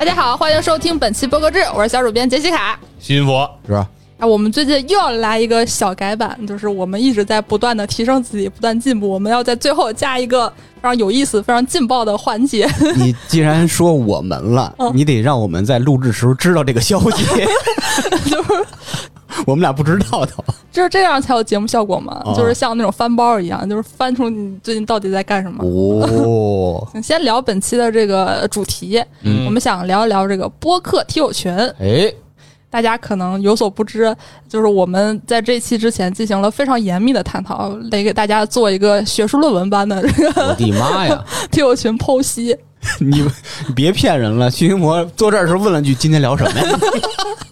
[0.00, 2.80] 大家好，欢迎收听本期播客志，我是小主编杰西卡。
[2.98, 3.86] 新佛是吧？
[4.20, 9.08] 啊，我们最近又要来一个小改版，就是我们一直在不断的提升自己，不断进步。
[9.08, 12.68] 我们要在最后加一个非常有意思、非常劲爆的环节。
[12.96, 17.24] 你既然说我们了，嗯你得让我们在录制时候知道这个消息
[18.30, 18.50] 就是
[19.46, 20.32] 我们俩不知道的。
[20.70, 25.64] 就是这样才有节目效果嘛，哦就是像那种翻包一样，就是翻出你最近到底在干什么。
[25.64, 31.50] 哦，先聊本期的这个主题，嗯我们想聊一聊这个播客听友群。
[31.80, 32.12] 哎，
[32.70, 34.16] 大家可能有所不知，
[34.48, 41.24] 就是我们在这期之前进行了非常严密的探讨，得给大家做一个学术论文般的这个我的妈呀！
[41.50, 42.56] 听友群剖析。
[42.98, 43.20] 你
[43.66, 44.50] 你别骗人了。
[44.50, 46.78] 徐云魔坐这儿的时候问了句：“今天聊什么呀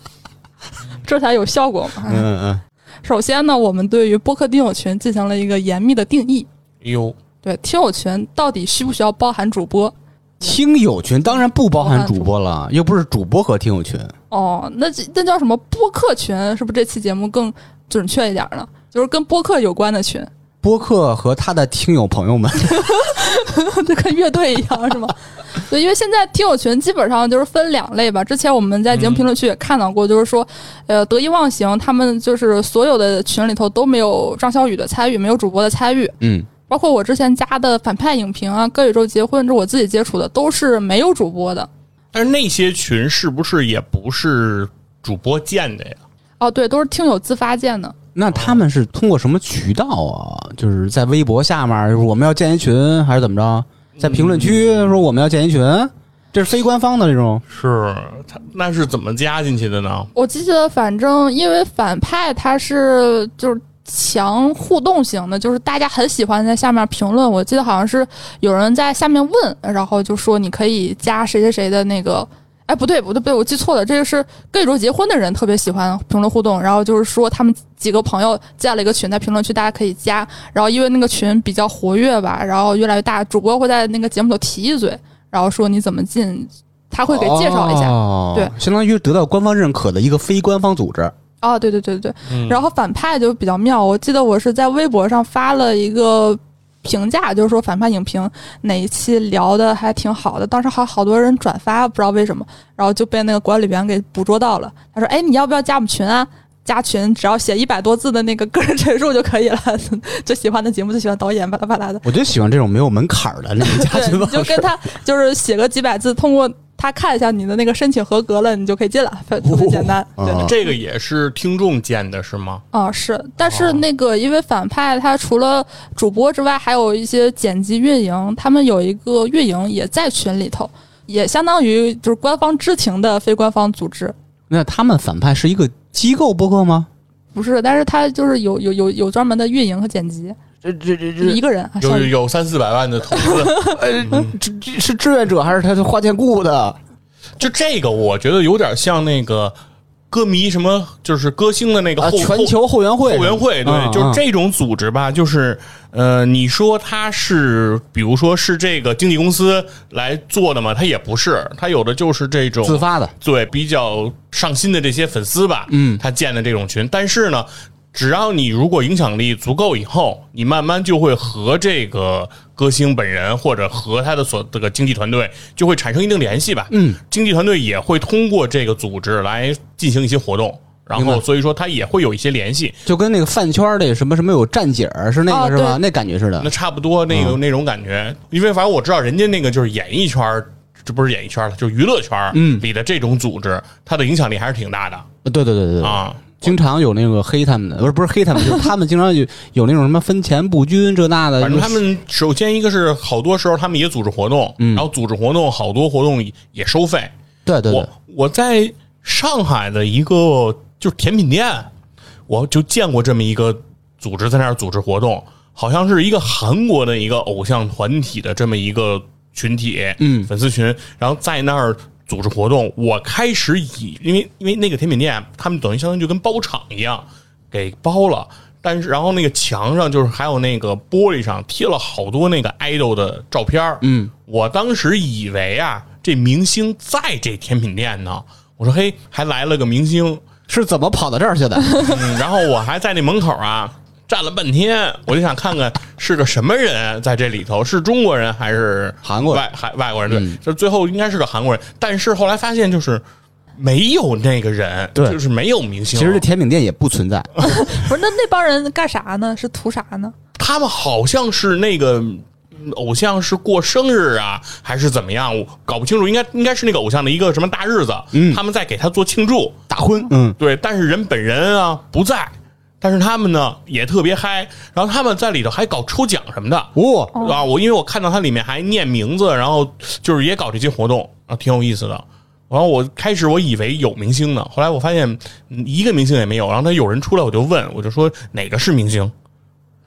[1.05, 2.61] 这才有效果嘛。？”嗯嗯，
[3.03, 6.47] 首先呢，我们对于播客听友群进行了一个严密的定义。
[6.81, 9.93] 有，对，听友群到底需不需要包含主播？
[10.39, 14.01] 听友群当然不包含主播了，又不是主播和听友群。
[14.29, 16.37] 哦，那这那叫什么播客群？
[16.57, 17.53] 是不是这期节目更
[17.89, 18.67] 准确一点呢？
[18.91, 20.25] 就是跟播客有关的群，
[20.61, 22.51] 播客和他的听友朋友们，
[23.87, 25.09] 就跟乐队一样，是吗？
[25.71, 28.23] 对，因为现在听友群基本上就是分两类吧。
[28.23, 30.47] 之前我们在节目评论区也看到过，就是说，
[30.87, 36.11] 呃，得意忘形他们就是所有的群里头都没有张小雨的参与，没有主播的参与。
[36.21, 41.69] 嗯，包括我之前加的反派影评啊、歌宇宙结婚，这我自己接触的都是没有主播的。
[42.11, 44.69] 但是那些群是不是也不是
[45.03, 45.97] 主播建的呀？
[46.39, 47.95] 哦，对，都是听友自发建的。
[48.13, 50.39] 那他们是通过什么渠道啊？
[50.57, 53.65] 就是在微博下面，就是我们要建一群，还是怎么着？
[53.99, 55.61] 在评论区说我们要建一群，
[56.33, 57.41] 这是非官方的这种。
[57.49, 57.95] 是
[58.27, 60.07] 他那是怎么加进去的呢？
[60.15, 63.61] 我记得，反正因为反派他是就是
[63.91, 67.29] 强互动型的，就是大家很喜欢在下面评论。
[67.29, 68.07] 我记得好像是
[68.41, 72.27] 有人在下面问，然后就说你可以加谁谁谁的那个。
[72.67, 73.83] 哎，不对，不对，不对，我记错了。
[73.83, 80.19] 这个是跟宇宙结婚的人特别喜欢评论互动，然后就是说他们几个朋友建了一个群，在评论区大家可以加。
[80.53, 84.95] 然后因为那个群比较活跃吧，然后越来越大，主播会在那个节目里头提一嘴，
[85.31, 86.47] 然后说你怎么进，
[86.91, 87.89] 他会给介绍一下。
[87.89, 91.11] 哦、对，相当于得到官方认可的一个非官方组织。
[91.41, 96.37] 哦，对对对对对，嗯然后反派就比较妙，我记得我是在微博上发了一个
[96.83, 98.29] 评价，就是说反派影评
[98.63, 104.73] 哪一期聊的还挺好的，当时还好多人转发，不知道为什么，然后就被那个管理员给捕捉到了。
[104.95, 106.27] 他说：“哎，你要不要加我们群啊？
[106.65, 109.59] 加群只要写一百多字的那个个人陈述就可以了。
[110.23, 112.01] 最喜欢的节目，最喜欢导演，巴拉巴拉的。
[112.05, 114.37] 我就喜欢这种没有门槛儿的那种加，群方式。
[114.37, 116.47] 你就跟他就是写个几百字，通过
[116.81, 120.07] 他看一下你的那个申请合格了，你就可以进了，特特别简单。
[120.17, 120.31] 对。
[120.31, 122.63] 啊这个也是听众建的是吗？
[122.71, 125.67] 啊、是，但是哦那个因为反派他除了
[125.97, 130.71] 主播之外，还有一些剪辑运营，他们有一个运营也在群里头，
[131.07, 134.15] 也相当于就是官方知情的非官方组织，
[134.47, 136.87] 那他们反派是一个机构播客吗？
[137.35, 143.45] 不是，但是他就是有有有有专门的运营和剪辑，这这这这一个人啊，有有三四百万的投资，
[144.41, 146.75] 这这是志愿者还是他是花钱雇的？
[147.39, 149.53] 就这个我觉得有点像那个
[150.11, 155.57] 歌迷什么，就是歌星的那个啊，后全球后援会，后援会，对，嗯就是这种组织吧，就是
[155.93, 160.75] 呃，你说他是，比如说是这个经纪公司来做的吗？
[160.75, 163.09] 他也不是，他有的就是这种自发的。
[163.23, 167.45] 对比较上心的这些粉丝吧，嗯他建的这种群，但是呢。
[167.99, 176.69] 只要你如果影响力足够以后，你慢慢就会和这个歌星本人或者和他的所这个经纪团队就会产生一定联系吧。
[176.71, 182.73] 嗯，经纪团队也会通过这个组织来进行一些活动，然后所以说他也会有一些联系。
[182.85, 185.73] 就跟那个饭圈儿里什么什么有站姐儿是那哦个是吧？
[185.73, 186.49] 对那感觉似的那。
[186.49, 190.49] 差不多那个、那种感觉，因为反正我知道人家那个就是演艺圈儿，
[190.85, 196.15] 这不是演艺圈儿了，就是娱乐圈儿嗯里的这种组织，它的影响力还是挺大的对对对对对，啊。
[196.41, 201.41] 经常有那个黑他们的，不是不是黑他们，就是他们经常有有那种什么分钱不均这那的。
[201.41, 207.11] 反正他们首先一个是好多时候他们也组织活动，嗯然后组织活动好多活动也收费。
[207.45, 211.51] 对对对我，我在上海的一个就是甜品店，
[212.27, 213.57] 我就见过这么一个
[213.99, 219.03] 组织在那儿组织活动，好像是一个韩国的一个偶像团体的这么一个
[219.33, 220.65] 群体，嗯粉丝群，
[220.99, 221.75] 然后在那儿
[222.09, 222.73] 组织活动。
[222.77, 227.05] 我开始以因为因为那个甜品店，他们等于相当于就跟包场一样
[227.49, 228.27] 给包了。
[228.61, 238.21] 但是，然后那个墙上就是还有那个玻璃上贴了好多那个 idol 的照片儿嗯，我当时以为啊，这明星在这甜品店呢。
[238.57, 241.57] 我说嘿，还来了个明星，是怎么跑到这儿去的？
[241.57, 243.73] 嗯，然后我还在那门口啊
[244.09, 250.11] 站了半天，我就想看看是个什么人在这里头，是中国人还是韩国人外还外国人？
[250.11, 253.01] 对，嗯就最后应该是个韩国人，但是后来发现就是
[253.57, 256.01] 没有那个人，对就是没有明星。
[256.01, 259.37] 其实这甜品店也不存在， 不是那那帮人干啥呢？
[259.37, 260.13] 是图啥呢？
[260.39, 261.99] 他们好像是那个。
[261.99, 262.21] 嗯
[262.75, 265.35] 偶像是过生日啊，还是怎么样？
[265.39, 272.29] 我搞不清楚，应该应该是那个偶像的一个什么大日子，嗯他们在给他做庆祝，大婚，嗯，对，但是人本人啊不在，
[272.81, 276.57] 但是他们呢也特别嗨，然后他们在里头还搞抽奖什么的。
[276.75, 279.69] 哦、啊，我因为我看到它里面还念名字，然后
[280.03, 282.05] 就是也搞这些活动啊，挺有意思的。
[282.49, 285.07] 然后我开始我以为有明星呢，后来我发现
[285.49, 286.49] 嗯一个明星也没有。
[286.49, 289.11] 然后他有人出来，我就问，我就说哪个是明星？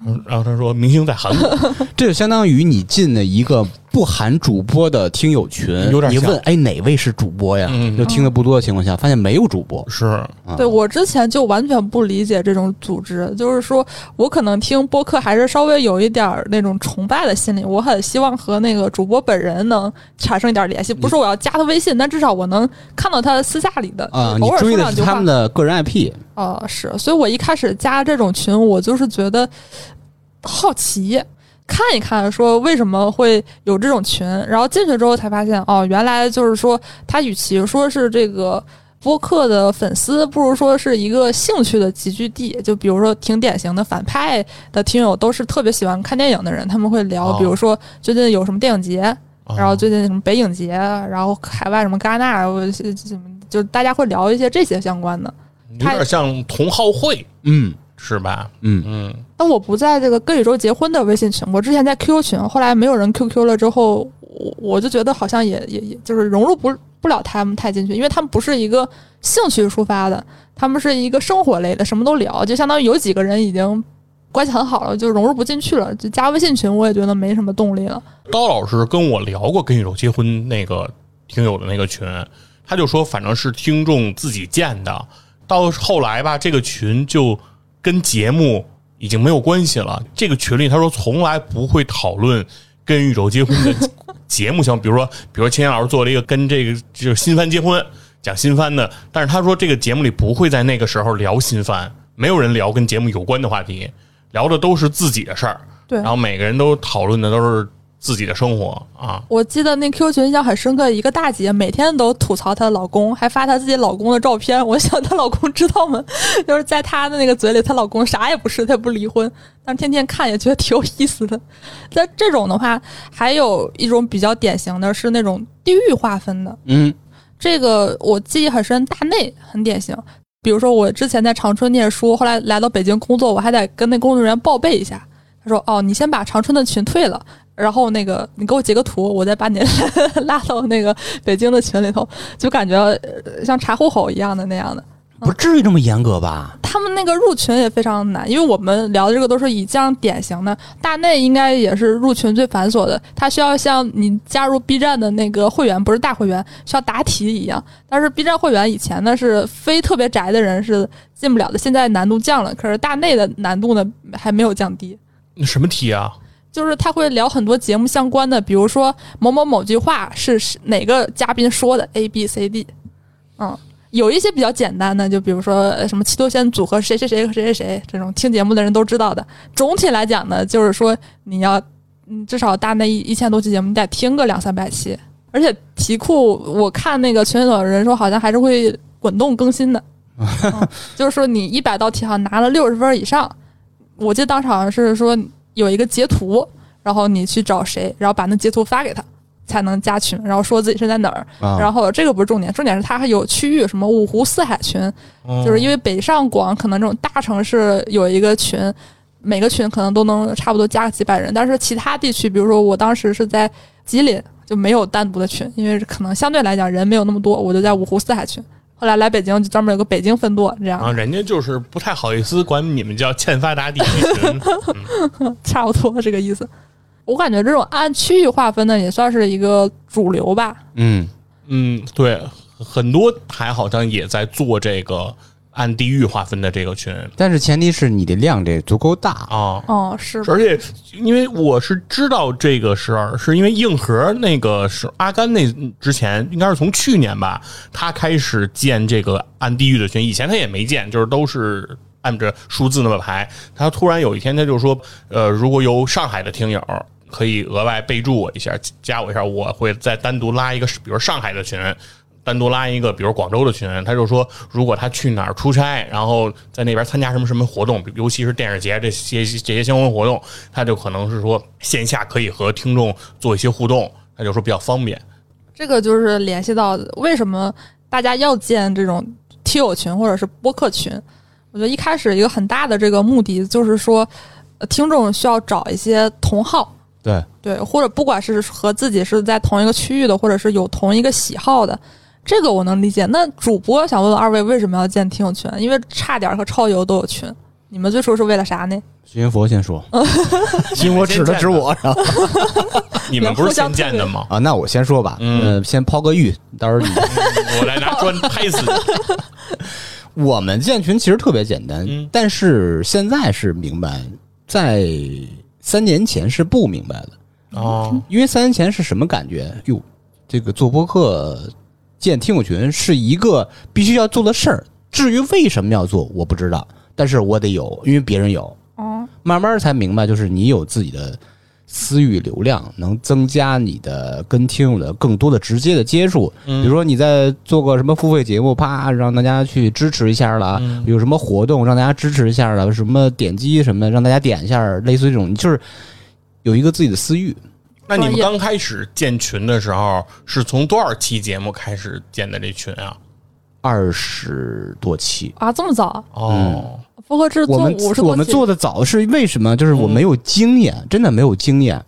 [0.03, 1.49] 嗯然后他说明星在韩国，
[1.95, 7.67] 这就相当于你进了一个不含主播的听友群，有点像你问哎哪位是主播呀？
[7.69, 13.85] 嗯就听的不多的情况下，发现没有主播，是啊对我之前就完全不理解这种组织，就是说
[14.15, 25.25] 我可能听播客还是稍微有一点儿那种崇拜的心理，我很希望和那个主播本人能产生一点联系，不是我要加他微信，但至少我能看到他私下里的啊，你偶尔说追的是两句话他们。
[25.25, 29.47] 的个人 IP，呃，是，所以我一开始加这种群，我就是觉得
[30.43, 31.21] 好奇。
[31.71, 38.61] 看一看，说为什么会有这种群，然后进去之后才发现，哦，原来就是说，他与其说是这个
[38.99, 42.51] 播客的粉丝，不如说是一个兴趣的集聚地。
[42.61, 48.99] 就比如说，挺典型的反派的听友都是特别喜欢看电影的人，他们会聊，哦比如说最近有什么电影节，
[49.45, 50.67] 啊然后最近什么北影节，
[51.09, 55.33] 然后海外什么戛纳，什么，就大家会聊一些这些相关的。
[55.69, 58.49] 有点像同好会嗯是吧？
[58.61, 68.89] 嗯，嗯，那我不在这个跟宇宙结婚的微信群，我之前在 QQ 群，后来没有人 QQ 了之后，我我就觉得好像也也也就是融入不不了他们太进去，因为他们不是一个
[69.21, 70.25] 兴趣出发的，
[70.55, 73.83] 他们是一个生活类的，什么都聊，就相当于有几个人已经
[74.31, 78.01] 关系很好了，就融入不进去了，就加微信群我也觉得没什么动力了。
[78.31, 80.89] 刀老师跟我聊过跟宇宙结婚那个
[81.27, 82.07] 听友的那个群，
[82.65, 85.05] 他就说反正是听众自己建的，
[85.45, 87.37] 到后来吧，这个群就
[87.81, 88.65] 跟节目
[88.97, 90.01] 已经没有关系了。
[90.13, 92.45] 这个群里他说从来不会讨论
[92.85, 93.73] 跟宇宙结婚的
[94.27, 97.83] 节目相，比如说，比如说秦岩老师做了一个跟这个就是新番结婚
[98.21, 103.89] 讲新番的，但是他说这个节目里不会在那个时候聊新番，没有人聊跟节目有关的话题，
[104.31, 105.59] 聊的都是自己的事儿。
[105.87, 107.67] 对然后每个人都讨论的都是
[108.01, 109.23] 自己的生活啊。
[109.29, 114.65] 我记得那 QQ 群印象很深刻，一个大姐每天都吐槽她的老公，还发她自己老公的照片。
[114.67, 116.03] 我想她老公知道吗？
[116.45, 119.31] 就是在她的那个嘴里，她老公啥也不是，她也不离婚，
[119.63, 121.39] 但是天天看也觉得挺有意思的。
[121.91, 122.81] 在这种的话，
[123.11, 126.91] 还有一种比较典型的是那种地域划分的，嗯，
[127.37, 129.95] 这个我记忆很深，大内很典型。
[130.43, 135.07] 比如说我之前在长春念书，后来来到北京工作，我还得跟那工作人员报备一下。
[135.43, 137.23] 他说：“哦，你先把长春的群退了，
[137.61, 139.59] 然后那个你给我截个图，我再把你
[140.25, 144.83] 拉到那个北京的群里头，就感觉呃像查户口一样的那样的。
[145.19, 146.57] 不至于这么严格吧？
[146.63, 157.63] 他们那个入群也非常难，因为我们聊的这个都是以这样典型的，大内应该也是入群最繁琐的，他需要像你加入 B 站的那个会员，不是大会员，需要答题一样。
[157.87, 164.97] 但是 B 站会员以前呢是非特别宅的人是进不了的，现在难度降了，可是大内的难度呢还没有降低。
[165.35, 166.11] 那什么题啊？
[166.51, 172.67] 就是他会聊很多节目相关的，比如说某某某句话是是哪个嘉宾说的 A B C D，
[173.37, 173.57] 嗯，
[173.91, 179.25] 有一些比较简单的，就比如说呃什么七多仙组合谁谁谁和谁谁谁这种听节目的人都知道的。
[179.55, 181.61] 总体来讲呢，就是说你要
[182.07, 184.97] 嗯至少大那一一千多期节目，你得听个两三百期，
[185.31, 189.81] 而且题库我看那个群里头的人说好像还是会滚动更新的，
[190.17, 190.27] 嗯、
[190.97, 193.33] 就是说你一百道题好像拿了六十分以上，
[193.95, 195.17] 我记得当时好像是说
[195.53, 196.47] 有一个截图，
[196.83, 199.03] 然后你去找谁，然后把那截图发给他，
[199.45, 201.25] 才能加群，然后说自己是在哪儿。
[201.39, 204.81] 啊，然后这个不是重点，重点是它还有区域，什么五湖四海群，
[205.45, 208.73] 就是因为北上广可能这种大城市有一个群，
[209.21, 213.49] 每个群可能都能差不多加个几百人，但是其他地区，比如说我当时是在
[213.85, 218.43] 吉林，就没有单独的群，因为可能相对来讲人没有那么多，我就在五湖四海群。
[218.81, 224.07] 后来来北京就专门有个北京分舵，这样、啊，人家就是不太好意思管你们叫欠发达地区
[225.19, 226.49] 嗯，差不多这个意思。
[227.05, 230.55] 我感觉这种按区域划分的也算是一个主流吧。
[230.73, 231.07] 嗯，
[231.45, 232.19] 嗯，对，
[232.57, 235.13] 很多台好像也在做这个
[235.51, 239.11] 按地域划分的这个群但是前提是你的量得足够大。
[239.11, 239.63] 啊。
[239.67, 240.59] 哦，是而且，
[240.93, 245.45] 因为我是知道这个事儿，是因为硬核那个是阿甘那
[245.79, 247.41] 之前，应该是从去年吧，
[247.71, 253.29] 他开始建这个按地域的群，以前他也没建，就是都是按着数字那么排。
[253.55, 254.79] 他突然有一天他就说，
[255.09, 256.61] 呃，如果有上海的听友。
[257.13, 261.59] 可以额外备注我一下，加我一下，我会再单独拉一个，比如上海的群，
[262.23, 263.67] 单独拉一个，比如广州的群。
[263.83, 274.99] 他就说，如果他去哪儿出差，然后在那边参加什么什么活动，尤其是电视节这些这些相关活动，他就可能是说线下可以和听众做一些互动，他就说比较方便。
[275.53, 277.53] 这个就是联系到为什么
[277.89, 279.05] 大家要建这种
[279.43, 280.91] 听友群或者是播客群。
[281.51, 284.07] 我觉得一开始一个很大的这个目的就是说，
[284.69, 286.75] 听众需要找一些同好。
[287.03, 291.77] 对对，或者不管是和自己是在同一个区域的，或者是有同一个喜好的，
[292.23, 293.05] 这个我能理解。
[293.07, 295.49] 那主播想问问二位，为什么要建听友群？
[295.57, 297.33] 因为差点和超游都有群，
[297.69, 298.81] 你们最初是为了啥呢？
[299.03, 299.83] 徐云佛先说，
[300.75, 302.01] 徐云佛指的指我，然 后
[303.09, 304.25] 你们不是先建的吗？
[304.29, 306.87] 啊，那我先说吧，嗯，先抛个玉，到时候你
[307.59, 308.71] 我来拿砖拍死你。
[310.23, 314.01] 我们建群其实特别简单，但是现在是明白
[314.47, 314.85] 在。
[315.63, 317.09] 三年前是不明白的
[317.51, 319.53] 哦，因为三年前是什么感觉？
[319.65, 319.79] 哟，
[320.27, 321.39] 这个做播客
[322.01, 324.65] 建听友群是一个必须要做的事儿。
[324.91, 328.41] 至于为什么要做，我不知道，但是我得有，因为别人有。
[328.75, 331.17] 哦，慢慢才明白，就是你有自己的。
[331.73, 345.57] 私域流量能增加你的跟听友的更多的直接的接触，比如说你在做个什么付费节目，啪让大家去支持一下了，有什么活动让大家支持一下了，什么点击什么让大家点一下，类似于这种，就是
[346.43, 347.33] 有一个自己的私域。
[347.97, 352.95] 那你们刚开始建群的时候，是从多少期节目开始建的这群啊？
[353.61, 356.79] 二十多期啊，这么早哦。
[357.07, 359.55] 播客制我们我们做的早是为什么？
[359.57, 361.83] 就是我没有经验，真的没有经验。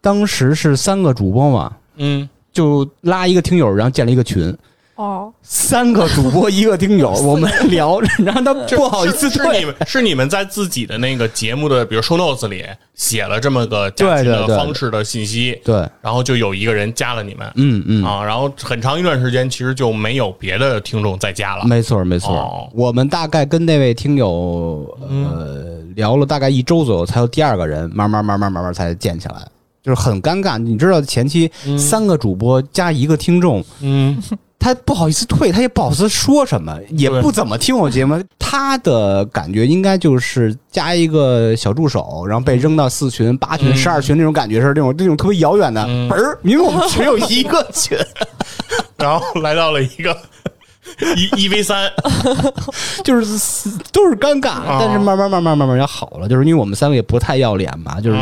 [0.00, 4.56] 当时是三个主播嘛，嗯，就拉一个听友，然后建了一个群。
[4.96, 18.04] 哦，三个主播一个听友，我们聊，然后他不好意思是你们是你们在自己的那个节目的，比如 show notes 里写了这么个加群的方式的信息，对，然后就有一个人加了你们，嗯嗯。
[18.04, 29.46] 啊，然后很长一段时间其实就没有别的听众再加了，没错没错，我们大概跟那位听友呃聊了大概一周左右，才有第二个人慢慢慢慢慢慢才建起来，
[29.86, 34.20] 就是很尴尬，你知道前期三个主播加一个听众，嗯。
[34.58, 38.20] 他不好意思退，他也不好意思说什么，也不怎么听我节目。
[38.36, 45.82] 他的感觉应该就是加一个小助手，然后被扔到四群、八群、十二群那种感觉是那种那种特别遥远的。
[46.10, 47.96] 儿，因为我们只有一个群，
[48.98, 50.16] 然后来到了一个。
[51.16, 51.90] 一一 v 三，
[53.04, 58.18] 就是都是尴尬，但是慢慢慢慢慢慢也好了，就是因为我们三个也不太要脸嘛，就是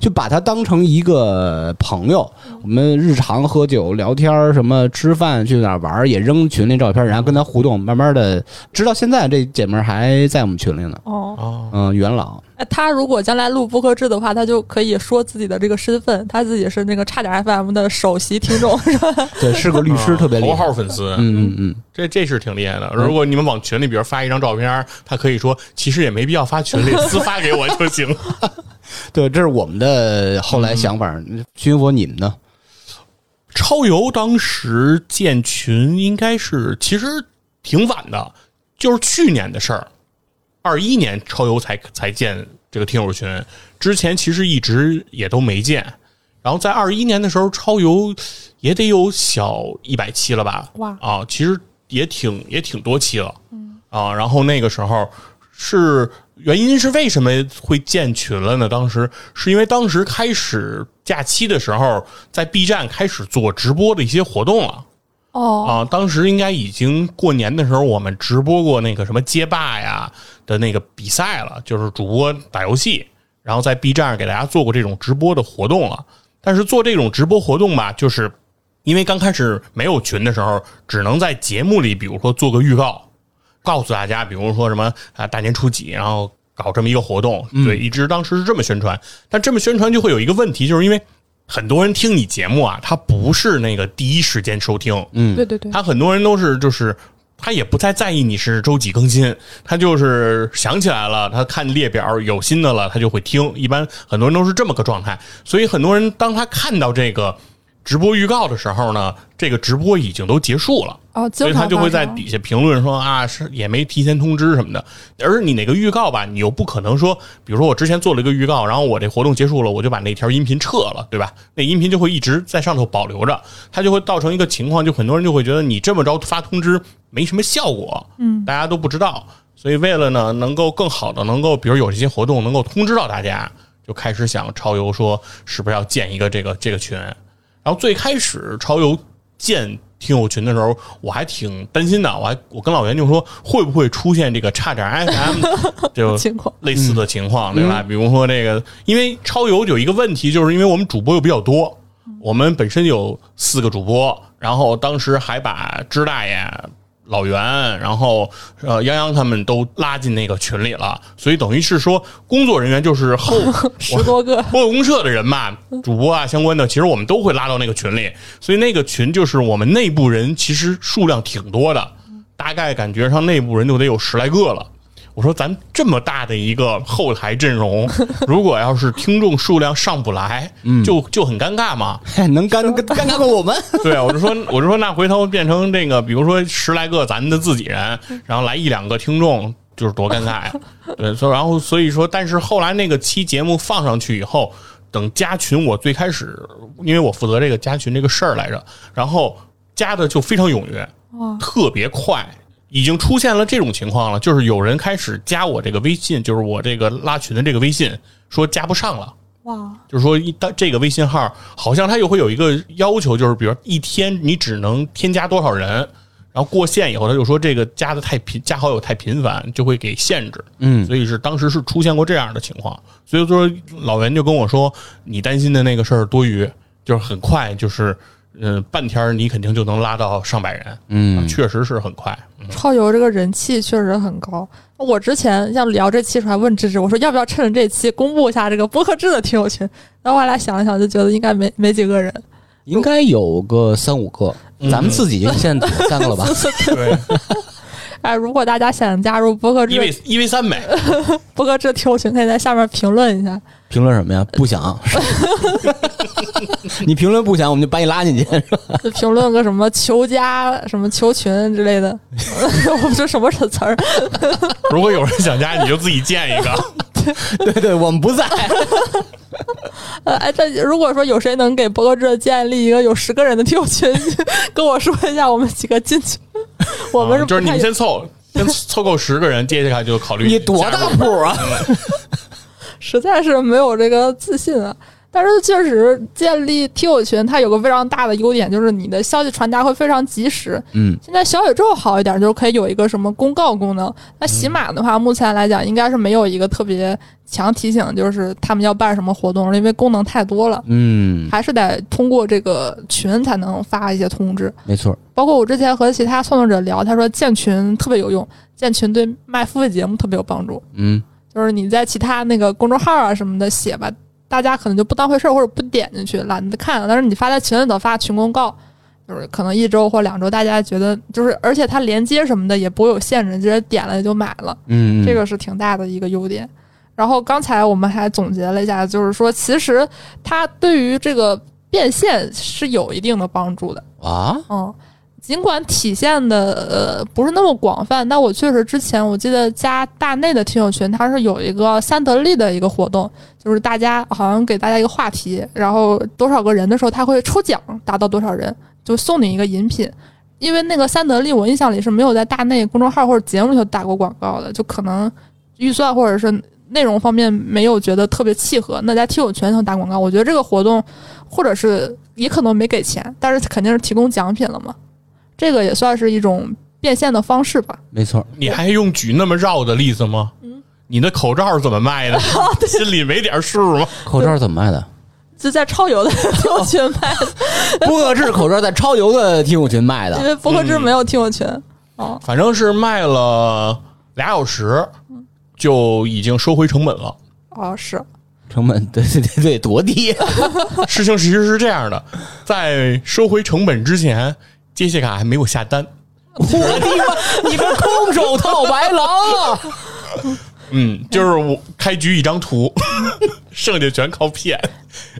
[0.00, 2.30] 就把他当成一个朋友，
[2.62, 10.98] 我们日常喝酒聊天什么吃饭去哪玩也扔群里照片，然后跟他互动，慢慢的，直到现在这姐们还在我们群里呢。
[11.04, 12.42] 哦，嗯，元老。
[12.68, 19.08] 他如果将来录播客制的话，他就可以说自己的这个身份，他自己是那个差点 FM 的首席听众，是吧？
[19.40, 21.14] 对，是个律师，特别厉害，头号粉丝。
[21.18, 22.90] 嗯嗯嗯，这这是挺厉害的。
[22.96, 28.08] 如果你们往群里，比如发一张照片，他可以说，其实也没必要发群里，私发给我就行。
[29.12, 31.14] 对，这是我们的后来想法。
[31.54, 32.34] 军佛，你们呢？
[33.54, 37.06] 超游当时建群应该是其实
[37.62, 38.34] 挺晚的，
[38.78, 39.88] 就是去年的事儿。
[40.62, 43.42] 二一年超游才才建这个听友群，
[43.80, 45.84] 之前其实一直也都没建。
[46.42, 48.14] 然后在二一年的时候，超游
[48.60, 50.70] 也得有小一百期了吧？
[50.74, 53.34] 哇啊，其实也挺也挺多期了。
[53.50, 55.10] 嗯啊，然后那个时候
[55.50, 57.30] 是原因是为什么
[57.60, 58.68] 会建群了呢？
[58.68, 64.84] 当时是因为当时开始假期的时候，在 B 站开始做直播的一些活动了。
[65.32, 70.10] 哦啊，当时应该已经过年的时候，我们直播过那个什么街霸呀
[70.46, 73.06] 的那个比赛了，就是主播打游戏，
[73.42, 76.04] 然后在 B 站上给大家做过这种直播的活动了。
[76.40, 78.32] 但是做这种直播活动吧，就是
[78.84, 83.07] 因为刚开始没有群的时候，只能在节目里，比如说做个预告，
[83.68, 88.98] 告诉大家，比如说什么啊大年初几，然后搞这么一个活动，对，一直当时是这么宣传。
[89.28, 91.00] 但这么宣传就会有一个问题，就是因为。
[91.50, 96.94] 很多人听你节目啊，他不是那个第一时间收听，嗯，对对对，他很多人都是就是
[97.38, 99.34] 他也不太在意你是周几更新，
[99.64, 103.50] 他就是想起来了，他看列表有新的了，他就会听。
[103.56, 107.34] 一般很多人都是这么个状态，所以很多人当他看到这个。
[107.84, 114.84] 直播预告的时候呢，这个直播已经都结束了，哦，所以他就会在底下评论说啊，是也没提前通知什么的。
[115.20, 121.32] 而你那个预告吧，你又不可能说，比如说我之前做了一个预告，然后我这活动结束了，我就把那条音频撤了，对吧？
[121.54, 123.40] 那音频就会一直在上头保留着，
[123.72, 129.26] 它就会造成一个情况，就很多人就会觉得你这么着发通知没什么效果，嗯，大家都不知道。
[129.56, 133.50] 所以为了呢，能够更好的能够，比如有这些活动能够通知到大家，
[133.86, 137.00] 就开始想超游说是不是要建一个这个这个群。
[137.68, 138.98] 然后最开始超游
[139.36, 145.42] 建听友群的时候，我还挺担心的，我还我跟老袁就说会不会出现这个差点 FM
[145.92, 147.84] 就情况类似的情况，对吧？
[147.86, 151.78] 比如说这个，因为超游有一个问题，就是因为我们主播又比较多，
[152.22, 156.50] 我们本身有四个主播，然后当时还把支大爷。
[157.08, 163.36] 老袁，然后呃，泱泱他们都拉进那个群里了，所以等于是说，工作人员就是后
[163.78, 171.92] 十多个 播客公社的人嘛，主播啊相关的，其实我们都会拉到那个群里，所以那个群就是我们内部人，其实数量挺多的，
[172.36, 174.66] 大概感觉上内部人就得有十来个了。
[175.18, 177.90] 我说咱这么大的一个后台阵容，
[178.28, 180.48] 如果要是听众数量上不来，
[180.84, 181.98] 就就很尴尬嘛。
[182.30, 183.52] 能尴尴尴尬过我们？
[183.82, 190.54] 对啊，我就说，我就说，那回头变成这个，比如说十来个咱们的自己人，然后来一两个听众，就是多尴尬呀。
[190.96, 194.54] 对，所以然后所以说，但是后来那个期节目放上去以后，
[194.92, 196.40] 等加群，我最开始
[196.84, 199.36] 因为我负责这个加群这个事儿来着，然后
[199.74, 200.88] 加的就非常踊跃，
[201.40, 202.24] 特别快。
[202.70, 207.90] 已经出现了这种情况了，就是有人开始加我这个微信，就是我这个拉群的这个微信，
[208.28, 209.14] 说加不上了。
[209.44, 209.74] 哇！
[209.88, 215.68] 就是说一当这个微信号，好像他又会有一个要求，就是比如一天你只能添加多少人，
[216.32, 220.44] 然后过线以后，他就说这个加的太频，加好友太频繁，就会给限制。
[220.58, 224.70] 嗯，所以是当时是出现过这样的情况，所以说老袁就跟我说，
[225.04, 226.46] 你担心的那个事儿多余，
[226.84, 227.96] 就是很快就是。
[228.40, 232.16] 嗯，半天你肯定就能拉到上百人，嗯，确实是很快。
[232.50, 234.48] 超游这个人气确实很高。
[234.76, 239.68] 我之前像聊这期时候还问芝芝，我说要不要趁着这期公布一下这个播客制的听友群？
[240.02, 242.14] 然后我俩想了想，就觉得应该没没几个人，
[242.64, 244.34] 应该有个三五个，
[244.70, 246.26] 咱们自己就现在 三个了吧？
[246.66, 246.96] 对。
[248.02, 250.62] 哎，如果大家想加入播客制，一 v 一 v 三呗，
[251.34, 253.40] 播客这听友群可以在下面评论一下。
[253.68, 254.24] 评论什么呀？
[254.32, 254.78] 不想。
[256.86, 258.24] 你评论不想，我们就把你拉进去。
[258.94, 261.98] 评论个什么求加、什么求群之类的，
[262.82, 263.76] 我说什么词儿？
[264.70, 266.64] 如果有人想加，你就自己建一个。
[267.38, 268.24] 对对，我们不在。
[270.04, 273.92] 哎，这如果说有谁能给博客志建立一个有十个人的听友群，
[274.54, 276.18] 跟我说一下，我们几个进去。
[276.92, 281.36] 我们是就是你们先凑，先凑够十个人，接下来就考虑你多大谱啊？
[282.80, 284.74] 实在是没有这个自信啊。
[285.10, 290.62] 但是确实建立听友群，它有个非常大的优点，就是你的消息传达会非常及时。
[290.72, 293.92] 嗯，现在小宇宙好一点，就是可以有一个什么公告功能。
[294.20, 300.62] 那喜马的话，目前来讲应该是没有一个特别强提醒，就是他们要办什么活动，因为功能太多了。
[300.66, 304.52] 嗯，还是得通过这个群才能发一些通知。
[304.66, 310.62] 没错，包括我之前和其他创作者聊，他说建群特别有用，建群对卖付费节目特别有帮助。
[310.74, 311.02] 嗯，
[311.34, 313.90] 就是你在其他那个公众号啊什么的写吧。
[314.28, 316.86] 大家可能就不当回事儿，或者不点进去，懒得看。
[316.86, 318.54] 但是你发在群里头发群公告，
[319.08, 324.56] 就是可能一周或两周，大家觉得就是，而且它连接什么的也不会有限制，直接点了就买了。
[324.66, 326.48] 嗯，这个是挺大的一个优点。
[326.94, 329.88] 然后刚才我们还总结了一下，就是说其实
[330.22, 334.36] 它对于这个变现是有一定的帮助的啊。
[334.48, 334.74] 嗯。
[335.20, 343.10] 尽管体现的呃不是那么广泛，但我确实之前我记得加大内的听友群，它是有一个三得利的一个活动，
[343.42, 348.54] 就是大家好像给大家一个话题，然后多少个人的时候，他会抽奖，达到多少人
[348.84, 349.90] 就送你一个饮品。
[350.38, 355.10] 因为那个三得利，我印象里是没有在大内公众号或者节目里头打过广告的，就可能
[355.56, 356.30] 预算或者是
[356.68, 358.80] 内容方面没有觉得特别契合。
[358.84, 360.80] 那在听友群头打广告，我觉得这个活动
[361.28, 364.72] 或者是也可能没给钱，但是肯定是提供奖品了嘛。
[365.38, 367.78] 这个也算是一种变现的方式吧。
[367.90, 370.32] 没错，你还用举那么绕的例子吗？
[370.42, 372.20] 嗯，你的口罩怎么卖的？
[372.66, 373.88] 心里没点数吗？
[374.04, 374.84] 口罩怎么卖的？
[375.38, 377.86] 就在超游的听友群卖的。
[377.86, 381.46] 播客制口罩在超游的听友群卖的，因为播客制没有听友群。
[381.94, 383.80] 哦，反正是卖了
[384.16, 384.84] 俩小时，
[385.56, 387.16] 就已经收回成本了。
[387.50, 388.02] 哦，是
[388.50, 390.12] 成本对对对对，多低。
[390.88, 392.04] 事情其实是这样的，
[392.44, 394.34] 在收回成本之前。
[394.78, 395.84] 机械卡还没有下单，
[396.38, 396.56] 我的
[396.96, 397.50] 妈！
[397.50, 399.60] 你们空手套白狼啊！
[400.70, 402.72] 嗯，就是我开局一张图，
[403.50, 404.56] 剩下全靠骗。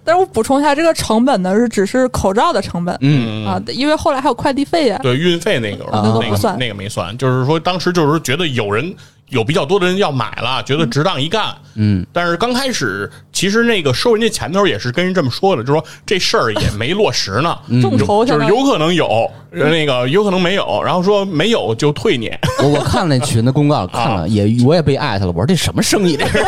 [0.04, 7.16] 但是我补充一下，这个成本呢是只是口罩的成本，嗯啊，因为后来还有快递费呀，对，运费那个那个不算，那个没算。
[7.18, 8.94] 就是说，当时就是觉得有人
[9.30, 11.54] 有比较多的人要买了，觉得值当一干。
[11.74, 22.30] 嗯，但是刚开始，其实那个收人家钱的时候也是跟人这么说的，就说这事儿也没落实呢，众筹就是有可能有，呃那个有可能没有，然后说没有就退你。
[22.62, 25.32] 我我看那群的公告看了，也我也被艾特了。
[25.32, 26.44] 我说这什么生意这是？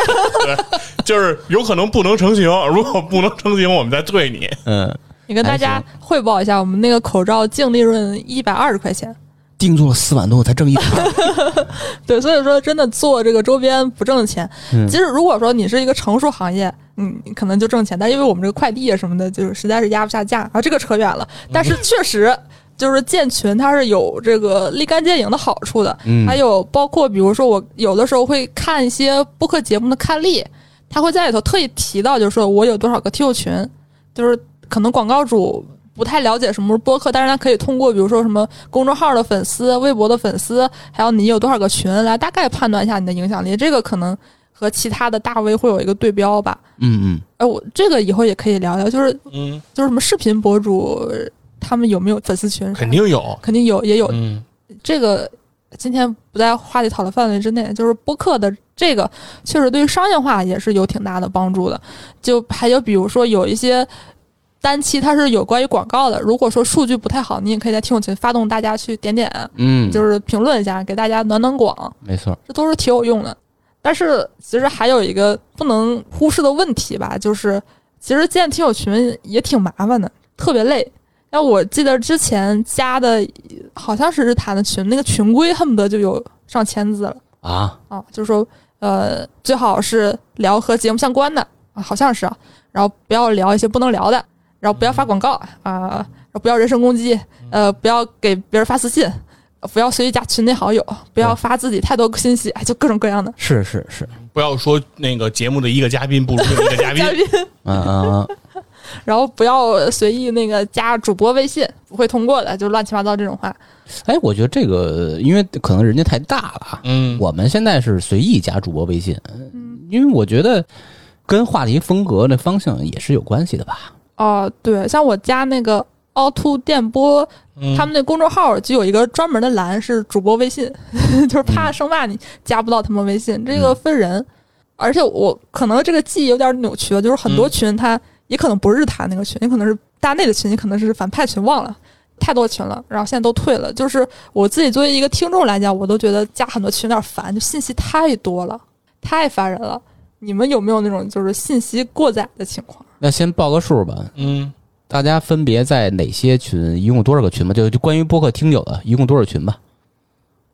[1.05, 4.49] 就是有可能不能成型，如果不能成型，我们再退你。
[4.65, 4.93] 嗯，
[5.27, 9.15] 你跟大家汇报一下，我们那个口罩净利润一百二十块钱。
[9.67, 10.83] 定做了四万多，我才挣一百。
[12.05, 14.49] 对，所以说真的做这个周边不挣钱。
[14.73, 21.27] 嗯其实如果说你是一个成熟行业，嗯，你可能就挣钱，但因为我们这个快递啊什么的，就是实在是压不下价啊，这个扯远了。
[21.51, 22.37] 但是确实。
[22.77, 30.43] 就是建群，它是有这个立竿见影的好处的，嗯还有包括比如说我有的时候会看一些播客节目的看例，
[30.89, 33.53] 他会在里头特意提到，就是说我有多少个听友群，
[34.15, 34.35] 就是
[34.67, 35.63] 可能广告主
[36.01, 43.55] 不太了解什么是播客，但是他可以通过比如说什么公众号的粉丝、微博的粉丝，还有你有多少个群，来大概判断一下你的影响力。
[43.55, 44.17] 这个可能
[44.51, 46.57] 和其他的大 V 会有一个对标吧。
[46.79, 51.07] 嗯嗯，哎，我这个以后也可以聊聊，就是嗯，就是什么视频博主
[51.59, 52.73] 他们有没有粉丝群？
[52.73, 53.37] 肯定有。
[53.43, 54.09] 肯定有，也有。
[54.11, 54.43] 嗯
[54.81, 55.29] 这个
[55.77, 59.09] 今天不在话题讨论范围之内，就是播客的这个
[59.43, 61.79] 确实对于商业化也是有挺大的帮助的。
[62.21, 63.87] 就还有比如说有一些
[64.61, 72.37] 单期它是有关于广告的，如果说数据不太好，你也可以在听友群发动大家去点点，嗯，就是评论一下，给大家暖暖广，没错。
[72.47, 73.35] 这都是挺有用的。
[73.81, 77.59] 但是其实还有一个不能忽视的问题吧，就是
[77.99, 80.89] 其实建听友群也挺麻烦的，特别累。
[81.31, 83.27] 那我记得之前加的
[83.73, 88.45] 好像是日坛的群，那个群规恨不得就有上千字了啊，啊，就是说
[88.79, 91.41] 呃最好是聊和节目相关的
[91.73, 92.37] 啊，好像是啊，
[92.71, 94.23] 然后不要聊一些不能聊的，
[94.61, 97.19] 然后不要发广告啊，然后不要人身攻击，
[97.49, 99.05] 呃，不要给别人发私信。
[99.73, 107.11] 不要随意加群内好友，不要发自己太多信息，哎，就各种各样的是是是，不要说那个节目的一个嘉宾不如另一个嘉宾 嘉。
[107.11, 107.19] 宾，
[107.65, 108.63] 嗯 嗯嗯，
[109.05, 113.55] 然后不要随意那个加主播微信，不会通过的，就乱七八糟这种话。
[114.05, 119.15] 哎，我觉得这个，因为可能人家太大了啊，嗯，我们现在是随意加主播微信，
[119.53, 120.65] 嗯因为我觉得
[121.27, 123.93] 跟话题风格的方向也是有关系的吧。
[124.17, 130.71] 哦、对，像我加那个凹凸电波，嗯他们那公众号就有一个专门的栏是主播微信，
[131.29, 134.23] 就是怕生怕你加不到他们微信，这个分人。
[134.75, 141.77] 而且我可能这个记忆有点扭曲了，就是很多群它也可能不是他那个群，也可能是大内的群，也可能是反派群，忘了。
[142.19, 143.73] 太多群了，然后现在都退了。
[143.73, 148.59] 就是我自己作为一个听众来讲，我都觉得加很多群有点烦，就信息太多了，
[149.01, 149.81] 太烦人了。
[150.19, 152.85] 你们有没有那种就是信息过载的情况？
[153.03, 154.53] 那先报个数吧，嗯，
[154.87, 156.77] 大家分别在哪些群？
[156.79, 157.51] 一共多少个群吧？
[157.51, 159.57] 就就关于播客听友的，一共多少群吧？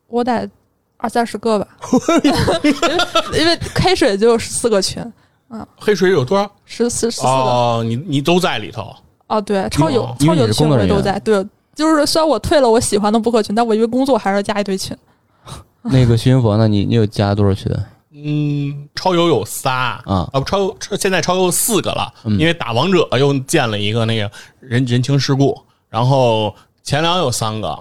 [0.06, 0.48] 我得
[0.96, 1.68] 二三十个吧，
[2.24, 5.02] 因为因为开水就有十四个群，
[5.50, 6.50] 嗯黑水有多少？
[6.64, 8.96] 十四十四个哦，你你都在里头。
[9.26, 14.96] 哦，对，超有因为你超有群是工作人员我都在，对，就是虽然我退了我喜欢的播客群，但我因为工作还是要加一堆群。
[15.82, 16.66] 那个徐云佛呢？
[16.66, 17.70] 你你有加多少群？
[18.24, 20.02] 嗯，超游有仨。
[20.04, 20.28] 啊。
[20.32, 22.38] 不超游现在超游四个了，嗯。
[22.38, 27.78] 因为打王者又建了一个那个人人情世故，然后前两有三个。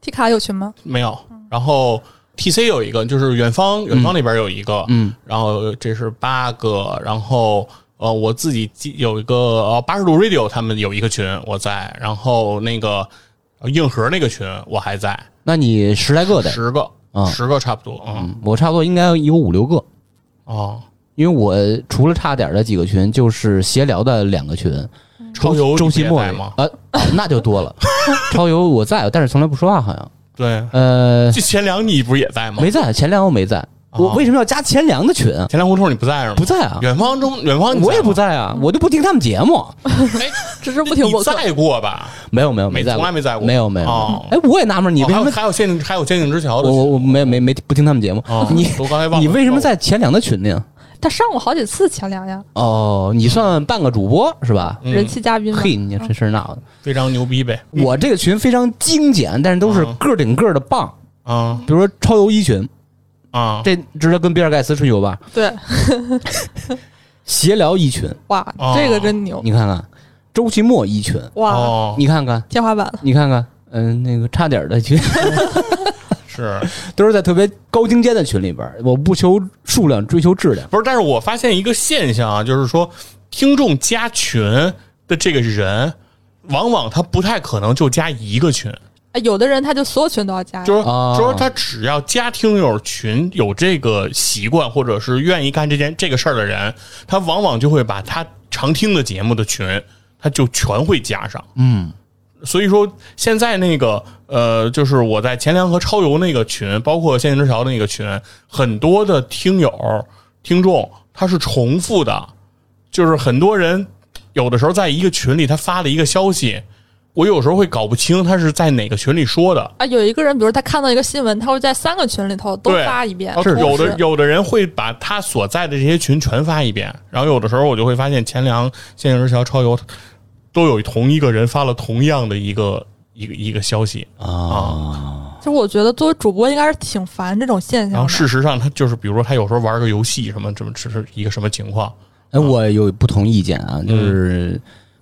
[0.00, 0.72] T 卡有群吗？
[0.84, 1.18] 没有，
[1.50, 2.00] 然后
[2.36, 13.06] TC 有一个，就是远方远方那边有一个，嗯，然后这是八个，然后呃我自己记有一个呃八十度 Radio 他们有一个群我在，然后那个
[13.58, 17.26] 呃硬核那个群我还在，那你十来个得，十个啊。
[17.26, 19.82] 十个差不多，嗯嗯，我差不多应该有五六个，
[20.44, 20.80] 哦，
[21.14, 21.54] 因为我
[21.88, 24.72] 除了差点的几个群，就是闲聊的两个群，
[25.34, 26.52] 超游周期末不也在吗？
[27.14, 27.74] 那就多了。
[28.32, 30.10] 超游我在，但是从来不说话，好像。
[30.36, 32.62] 对，呃这钱粮你不是也在吗？
[32.62, 35.46] 没在，钱粮我没在，我哦为什么要加钱粮的群啊？
[35.48, 36.34] 钱粮胡同你不在是吗？
[36.36, 39.56] 不在啊，远方中远方我也不在在啊，我就不听他们节目。
[39.56, 39.66] 吗，
[40.20, 40.26] 哎，
[40.60, 41.32] 只是不听你播客。
[41.34, 42.08] 在过吧？
[42.30, 43.88] 没有没有没在，从来没在过没有没有。
[43.88, 45.36] 哦哎，我也纳闷，你为什么哦还有？
[45.36, 50.62] 还有限定还有限定之桥的我我我没没没不听他们节目哦，你我刚才忘了你为什么在钱粮的群里啊？
[51.00, 54.78] 他上过好几次钱粮呀，哦，你算半个主播是吧？
[54.82, 55.54] 嗯人气嘉宾。
[55.56, 56.58] 嘿，你这事儿闹的。
[56.82, 57.58] 非常牛逼呗？
[57.70, 60.92] 我这个群非常精简，但是都是嗯个顶个的棒。
[61.22, 62.68] 啊比如说超游一群，
[63.30, 65.18] 啊这值得跟比尔盖茨吹牛吧？
[65.34, 65.52] 对，
[67.24, 69.84] 闲聊一群，哇，哦这个真牛你看看，
[70.32, 72.98] 周奇墨一群，哇，哦，你看看，天花板了。
[73.02, 74.96] 你看看，嗯、那个差点的群，
[76.26, 76.60] 是
[76.96, 78.66] 都是在特别高精尖的群里边。
[78.82, 80.66] 我不求数量，追求质量。
[80.68, 80.82] 不是？
[80.84, 82.88] 但是我发现一个现象啊，就是说
[83.30, 84.40] 听众加群
[85.06, 85.92] 的这个人，
[86.48, 88.78] 往往他不太可能就加一个群，哎
[89.22, 90.84] 有的人他就所有群都要加，就是
[91.18, 96.72] 就是他只要加听友群有这个习惯，或者是愿意干这件这个事儿的人，
[97.06, 99.82] 他往往就会把他常听的节目的群，
[100.20, 101.42] 他就全会加上。
[101.56, 101.90] 嗯，
[102.44, 108.06] 所以说现在那个呃，就是我在钱粮和超游那个群，包括仙境之桥的那个群，
[108.46, 110.06] 很多的听友
[110.42, 112.28] 听众他是重复的，
[112.90, 113.84] 就是很多人
[114.34, 116.62] 有的时候在一个群里他发了一个消息，
[117.18, 119.60] 我有时候会搞不清他是在哪个群里说的。
[119.78, 129.76] 啊，有一个人，比如他看到一个新闻，他会在三个群里头都发一遍，是有的有的人会把他所在的这些群全发一遍，然后有的时候我就会发现钱粮、仙境之桥、超游
[130.52, 137.94] 都有同一个人发了同样的一个一个一个消息，啊，其实我觉得作为主播应该是挺烦这种现象。
[137.94, 141.92] 然后事实上他就是比如说他有时候玩个游戏什么这么只是一个什么情况，
[142.30, 144.60] 哎，我有不同意见啊，就是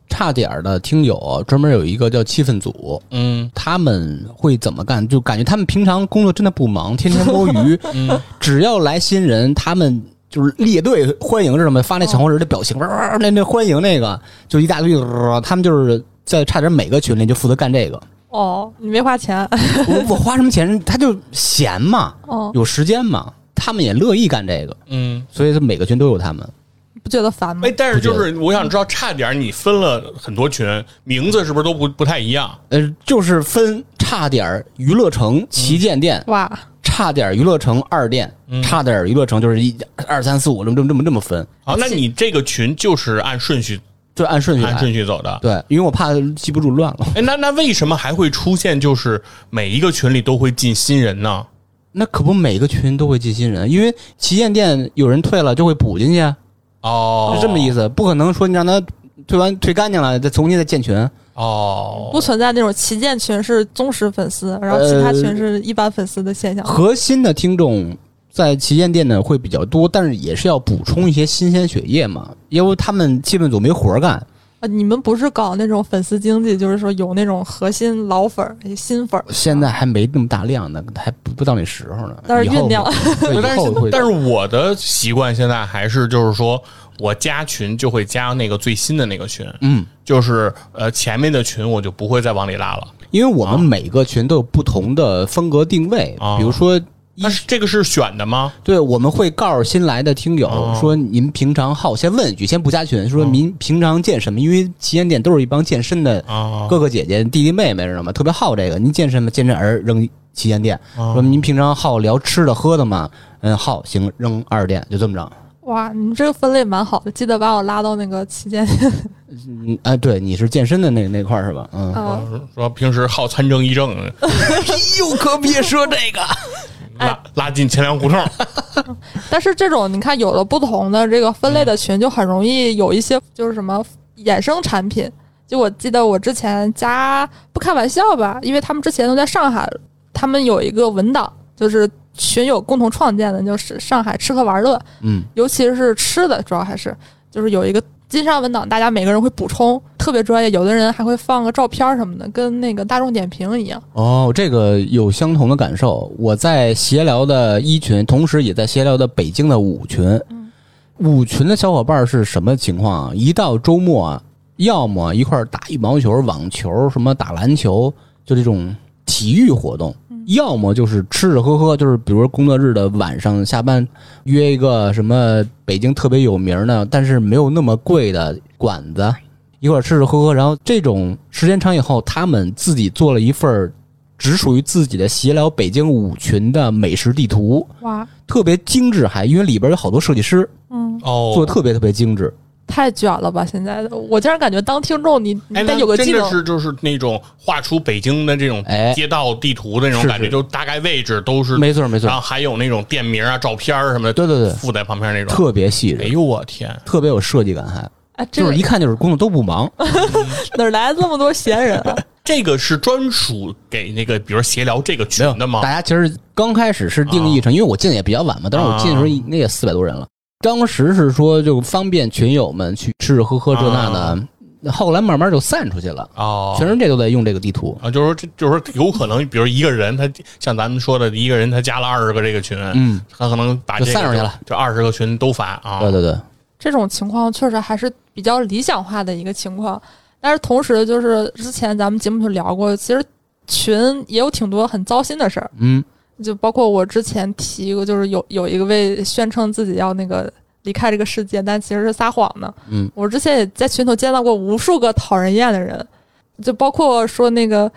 [0.09, 5.07] 差点儿的听友专门有一个叫气氛组，嗯他们会怎么干？
[5.07, 11.83] 就感觉他们平常工作真的不忙，天天摸鱼， 嗯只要来新人，他们就是列队欢迎是什么？
[11.83, 18.01] 发那小红人的表情，哇哇那那欢迎那个，就一大堆，呃他们就是在差点每个群里就负责干这个。
[18.31, 19.49] 哦，你没花钱
[19.87, 20.79] 我我花什么钱？
[20.85, 26.47] 他就闲嘛，哦，有时间嘛，他们也乐意干这个，嗯，所以他每个群都有他们。
[27.07, 27.75] 不觉得烦吗哎，？
[27.77, 30.66] 但是就是我想知道，差点你分了很多群，
[31.05, 32.51] 名字是不是都不不太一样？
[32.71, 36.51] 呃，就是分差点娱乐城旗舰店，哇，
[36.83, 38.29] 差点娱乐城二店，
[38.61, 39.77] 差点娱乐城就是一
[40.09, 43.81] 二三四五这么这么这么这么分，啊，那你这个群就是按顺序
[44.16, 44.64] 就按顺序。
[44.64, 45.38] 按顺序走的。
[45.40, 47.07] 对，因为我怕记不住乱了。
[47.14, 51.47] 哎，那那为什么还会出现就是每一个群里都会进新人呢？
[51.92, 56.37] 那可不，每个群都会进新人，因为旗舰店有人退了就会补进去，啊
[56.87, 57.88] 哦，是这么意思。
[57.88, 58.81] 不可能说你让他
[59.27, 60.96] 退完退干净了，再重新再建群。
[61.35, 66.64] 哦，不存在那种旗舰群是忠实粉丝，然后其他群是一般粉丝的现象。
[66.64, 67.94] 核心的听众
[68.31, 74.25] 在旗舰店呢会比较多，但是也是要补充一些新鲜血液嘛，因为他们基本组没活儿干。
[74.66, 82.16] 啊，你们不是搞那种粉丝经济，就是说有那种核心老粉儿、新粉儿，现在还没那么大量呢，还不不到那时候呢。
[82.26, 82.85] 但是酝酿
[83.42, 86.62] 但是但是我的习惯现在还是就是说
[86.98, 92.88] 我加群就会加那个最新的那个群，嗯，就是呃前面的群我就不会再往里拉了。
[93.12, 96.81] 因为我们每个群都有不同的风格定位，啊比如说。
[97.18, 98.52] 那是这个是选的吗？
[98.62, 104.38] 对，我们会告诉新来的听友哦说，您平常好，先问一句，先不加群，说哦您平常健什么？
[104.38, 108.12] 因为旗舰店都是一帮健身的啊，哥哥姐姐、弟弟妹妹，知道吗？
[108.12, 108.79] 特别好这个。
[108.79, 109.31] 您健身吗？
[109.31, 110.79] 健身儿扔旗舰店。
[110.96, 113.09] 哦说您平常好聊吃的喝的吗？
[113.40, 115.33] 嗯，好，行，扔二店，就这么着。
[115.62, 118.92] 哇，你们这个分类蛮好的，记得把我拉到那个旗舰店
[119.48, 121.66] 嗯，哎，对，你是健身的那那块儿是吧？
[121.72, 121.92] 嗯。
[121.94, 122.20] 啊。
[122.55, 124.29] 说平时好参政议政， 哎
[124.98, 126.20] 呦，可别说这个。
[126.98, 128.24] 拉拉进钱粮胡同。
[129.30, 133.85] 但是这种你看，有了不同的这个分类的群，就很容易有一些就是什么
[134.18, 135.11] 衍生产品。
[135.46, 139.68] 就我记得我之前加不开玩笑吧，因为他们之前都在上海，
[140.12, 146.96] 他们有一个文档，就是群友共同创建的，就是上海吃喝玩乐，嗯，尤其是吃的，主要还是
[147.30, 150.49] 就是有一个金山文档，大家每个人会补充，特别专业。
[150.51, 153.83] 有的人还会放个照片什么的，跟那个大众点评一样。
[153.95, 156.12] 哦，这个有相同的感受。
[156.16, 160.21] 我在闲聊的一群，同时也在闲聊的北京的五群。
[160.99, 163.12] 五群的小伙伴是什么情况啊？
[163.12, 164.23] 一到周末啊，
[164.57, 167.92] 要么一块打羽毛球、网球，什么打篮球，
[168.25, 169.92] 就这种体育活动；
[170.27, 173.87] 要么就是吃吃喝喝，就是比如说工作日的晚上下班
[174.25, 179.15] 约一个什么北京特别有名的，但是没有那么贵的馆子，
[179.61, 180.35] 一块儿吃吃喝喝。
[180.35, 183.73] 然后这种时间长以后，他们自己做了一份儿
[184.19, 192.33] 只属于自己的闲聊北京五群的美食地图，哇，特别精致还，因为里边有好多设计师嗯，哦，做的特别特别精致。
[192.66, 193.44] 太卷了吧！
[193.44, 196.22] 现在的我竟然感觉当听众你你哎，得有个技能。
[196.22, 205.35] 的是就是那种画出北京的这种哎街道地图的那种感觉，是是就大概位置都是，没错没错然后，还有那种店名啊、照片儿什么的，对对对附在旁边那种。
[205.35, 206.74] 特别细致，哎呦我天！
[206.85, 207.81] 特别有设计感还，
[208.14, 209.70] 哎，这个就是一看就是工作都不忙。
[210.59, 211.96] 哪来这么多闲人啊？
[212.24, 215.72] 这个是专属给那个，比如闲聊这个群的吗大？
[215.72, 220.05] 家其实刚开始是定义成，因为我进的也比较晚嘛，当时我进的时候啊应该也四百多人了。
[220.40, 224.18] 当时是说就方便群友们去吃吃喝喝这那啊。
[224.62, 227.79] 的，后来慢慢就散出去了，哦，全世界都在用这个地图。
[227.81, 235.81] 啊，就是说，这就是说，有可能，比如一个人，他像咱们说的，一个人他加了二十个这个群，嗯，他可能把这个就散出去了，这二十个群都发啊。
[235.81, 236.16] 对对对，
[236.59, 239.81] 这种情况确实还是比较理想化的一个情况。
[240.20, 243.05] 但是同时，就是之前咱们节目就聊过，其实
[243.46, 245.85] 群也有挺多很糟心的事儿，嗯
[246.22, 252.52] 就包括我之前提过，就是有有一个位宣称自己要那个离开这个世界，但其实是撒谎的。
[252.70, 255.87] 嗯，我之前也在群头见到过无数个讨人厌的人，
[256.42, 257.70] 就包括说那个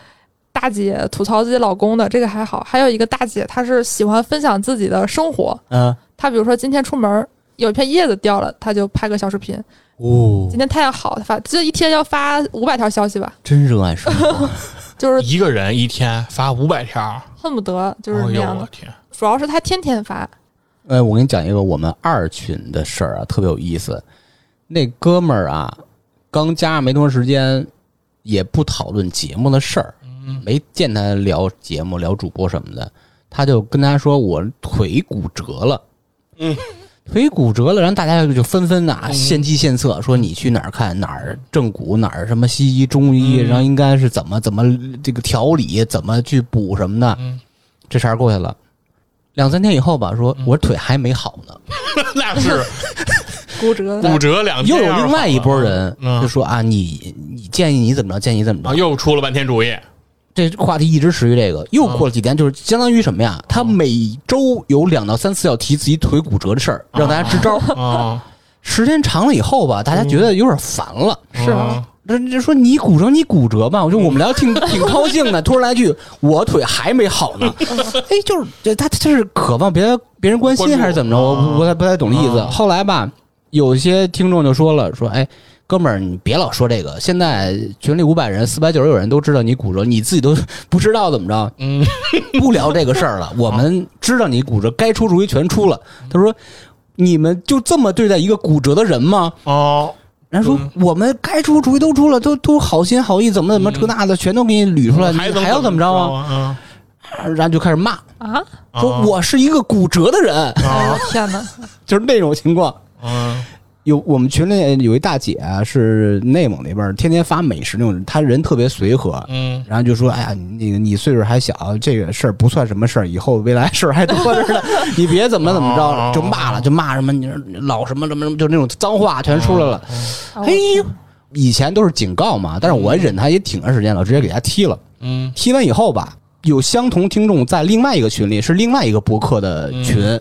[0.51, 9.55] 大姐吐槽自己老公的，这个还好，还有一个大姐她是喜欢分享自己的生活，嗯她比如说今天出门有一片叶子掉了，她就拍个小视频；
[9.97, 14.49] 哦今，天太阳好，她发就一天要发五百条消息吧，真热爱生活。
[14.97, 18.63] 就是一个人一天发五百条，恨不得就是那样的。
[18.63, 20.29] 我天，主要是他天天发，
[20.89, 24.03] 哎，我给你讲一个我们二群的事儿啊，特别有意思。
[24.67, 25.77] 那哥们儿啊，
[26.29, 27.65] 刚加上没多长时间，
[28.23, 29.95] 也不讨论节目的事儿，
[30.43, 32.91] 没见他聊节目、聊主播什么的，
[33.29, 35.81] 他就跟他说我腿骨折了，
[36.37, 36.55] 嗯，
[37.11, 43.47] 腿骨折了，然后大家就纷纷啊献计献策，说你去哪儿看哪儿正骨，哪儿什么西医、中医，嗯。
[43.47, 44.63] 然后应该是怎么怎么
[45.01, 47.39] 这个调理，怎么去补什么的，嗯。
[47.89, 48.55] 这茬过去了。
[49.33, 51.53] 两三天以后吧，说我腿还没好呢，
[52.15, 52.63] 那是。
[53.59, 56.21] 骨折骨折两天又有另外一拨人嗯。
[56.21, 58.77] 就说啊，你你建议你怎么着，建议你怎么啊，着。
[58.77, 59.73] 又出了半天主意，
[60.33, 63.41] 这话题一直持续这个，又过了几天，就是相当于什么呀？
[63.47, 63.89] 他每
[64.27, 67.57] 周有两到三次要提自己腿骨折的事儿，让大家支招。
[67.75, 68.23] 啊，
[68.61, 71.17] 时间长了以后吧，大家觉得有点烦了。
[71.33, 71.59] 是吗？
[71.61, 77.53] 啊这这说你骨折你骨折吧，我就我们聊挺 挺高兴的，突然来句我腿还没好呢，
[78.09, 81.19] 哎，就是这他他是渴望别人别人关心还是怎么着？
[81.19, 82.39] 我啊我不太不太懂意思。
[82.39, 83.07] 啊后来吧，
[83.51, 85.27] 有些听众就说了，说哎。
[85.69, 86.99] 哥们儿，你别老说这个。
[86.99, 90.35] 现在群里五百人，四百九十九人都知道你骨折，你自己都
[90.67, 91.53] 不知道怎么着？
[91.59, 91.85] 嗯，
[92.39, 93.31] 不聊这个事儿了。
[93.37, 95.79] 我们知道你骨折，该出主意全出了。
[96.09, 96.35] 他说
[96.97, 99.93] ：“你们就这么对待一个骨折的人吗？”哦，
[100.31, 106.25] 人家说我们该出主意都出了，都都好心好意，怎么怎么这那的，全都给你捋出来，你还要怎么着啊？
[106.31, 107.35] 嗯？
[107.35, 108.41] 然后就开始骂，啊！
[108.81, 111.47] 说我是一个骨折的人，哎呦天哪！
[111.85, 112.73] 就是那种情况。
[113.03, 113.39] 嗯
[113.89, 119.23] 有我们群里有一大姐啊，是内蒙那边，天天发美食那种人，她人特别随和。
[119.29, 124.61] 嗯然后就说：“哎呀，你那个你岁数还小，这个事儿不算什么事儿，以后未来事儿还多着呢，
[124.95, 127.27] 你别怎么怎么哦着，就骂了，就骂什么你
[127.61, 129.77] 老什么什么什么，就那种脏话全出来了。
[130.35, 130.53] 啊嘿，
[131.33, 134.77] 以前都是警告嘛，但是我忍他也挺长时间了，直接给他踢了。
[135.01, 140.19] 嗯踢完以后吧，有相同听众在另外一个群里，是另外一个博客的群，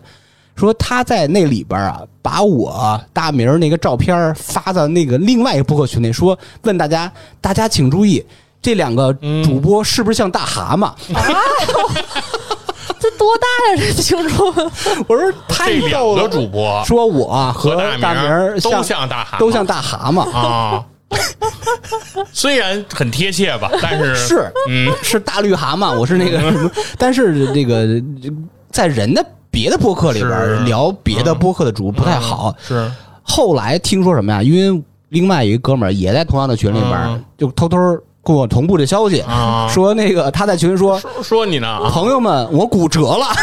[0.59, 8.25] 说他在那里边啊，把我大明儿那个照片发到那个另外一个博客群里，说问大家，大家请注意。
[8.61, 9.12] 这两个
[9.44, 11.23] 主播是不是像大蛤蟆 啊？
[12.99, 13.92] 这多大呀？
[13.97, 14.49] 这听众
[15.07, 16.29] 我说太这两个逗了。
[16.29, 20.85] 主播说我啊和和大明都像像大蛤蟆，都像大蛤蟆，啊。
[22.33, 27.87] 虽然很贴切吧，但是是嗯是大绿蛤蟆，我是那个什么，但是这个
[28.73, 29.25] 在人的
[29.59, 32.55] 别的播客里边聊别的播客的主不太好。
[32.61, 32.88] 是
[33.25, 34.40] 后来听说什么呀？
[34.40, 37.77] 因为另外一个哥们儿也在同样的群里边嗯，就偷偷
[38.23, 43.27] 跟我同步这消息，啊，说那个他在群里说说说你呢啊，朋友们，我骨折了。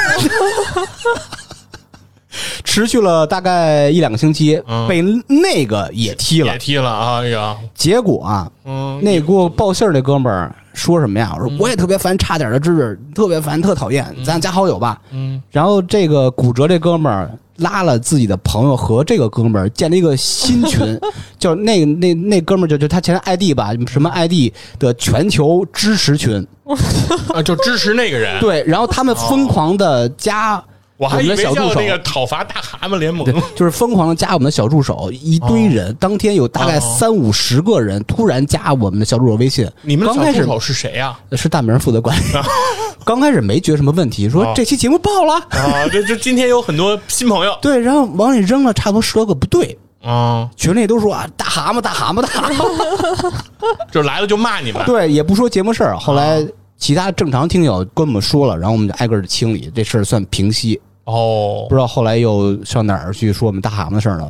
[2.64, 6.58] 持续了大概一两个星期，嗯被那个也踢了也。
[6.58, 11.34] 踢了啊，哎呀，结果啊，嗯，那给我报信儿那哥们儿说什么呀？
[11.36, 15.02] 我说我也特别烦差点的知识，特别烦，特讨厌，咱加好友吧。
[15.12, 21.00] 嗯然后这个骨折这哥们儿拉了自己的朋友和这个哥们儿建了一个新群，
[21.40, 26.46] 叫那那那哥们儿就就他前 ID 吧，什么 ID 的全球支持群。
[27.34, 30.62] 啊，就支持那个人，对，然后他们疯狂的加
[30.98, 39.70] 我还以为小助手叫那个讨伐大蛤蟆联盟，就是疯狂的加我们的小助手，一堆人，当天有大概哦三五十个人突然加我们的小助手微信。
[39.82, 41.18] 你们的刚开始小助手是谁呀？
[41.34, 42.24] 是大明负责管理，
[43.04, 45.34] 刚开始没觉得什么问题，说哦这期节目爆了。
[45.50, 53.34] 啊，这这今天有很多新朋友 对，然后往里扔了差不多十多个，不对，啊，群里都说啊，大蛤蟆，大蛤蟆，大蛤蟆。
[53.92, 55.98] 就来了就骂你们，对，也不说节目事儿。
[55.98, 60.80] 后来啊其他正常听友跟我们说了，然后我们就挨个的清理，这事儿算平息。
[61.06, 64.28] 哦不，知道后来又上哪儿去说我们大蛤蟆的事儿了。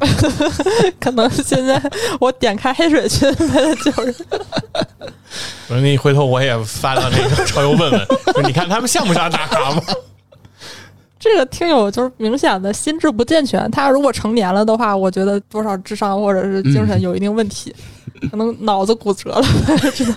[0.99, 1.81] 可能现在
[2.19, 4.15] 我点开黑水群为了救人，
[5.69, 9.81] 我说你回头我也发到那个超游问问，说 你看他们像不像大蛤蟆？
[11.17, 13.71] 这个听友就是明显的心智不健全。
[13.71, 17.73] 他如果成年了的话，我觉得多少智商或者是精神有一定问题，
[18.29, 19.43] 可能脑子骨折了，
[19.95, 20.15] 只能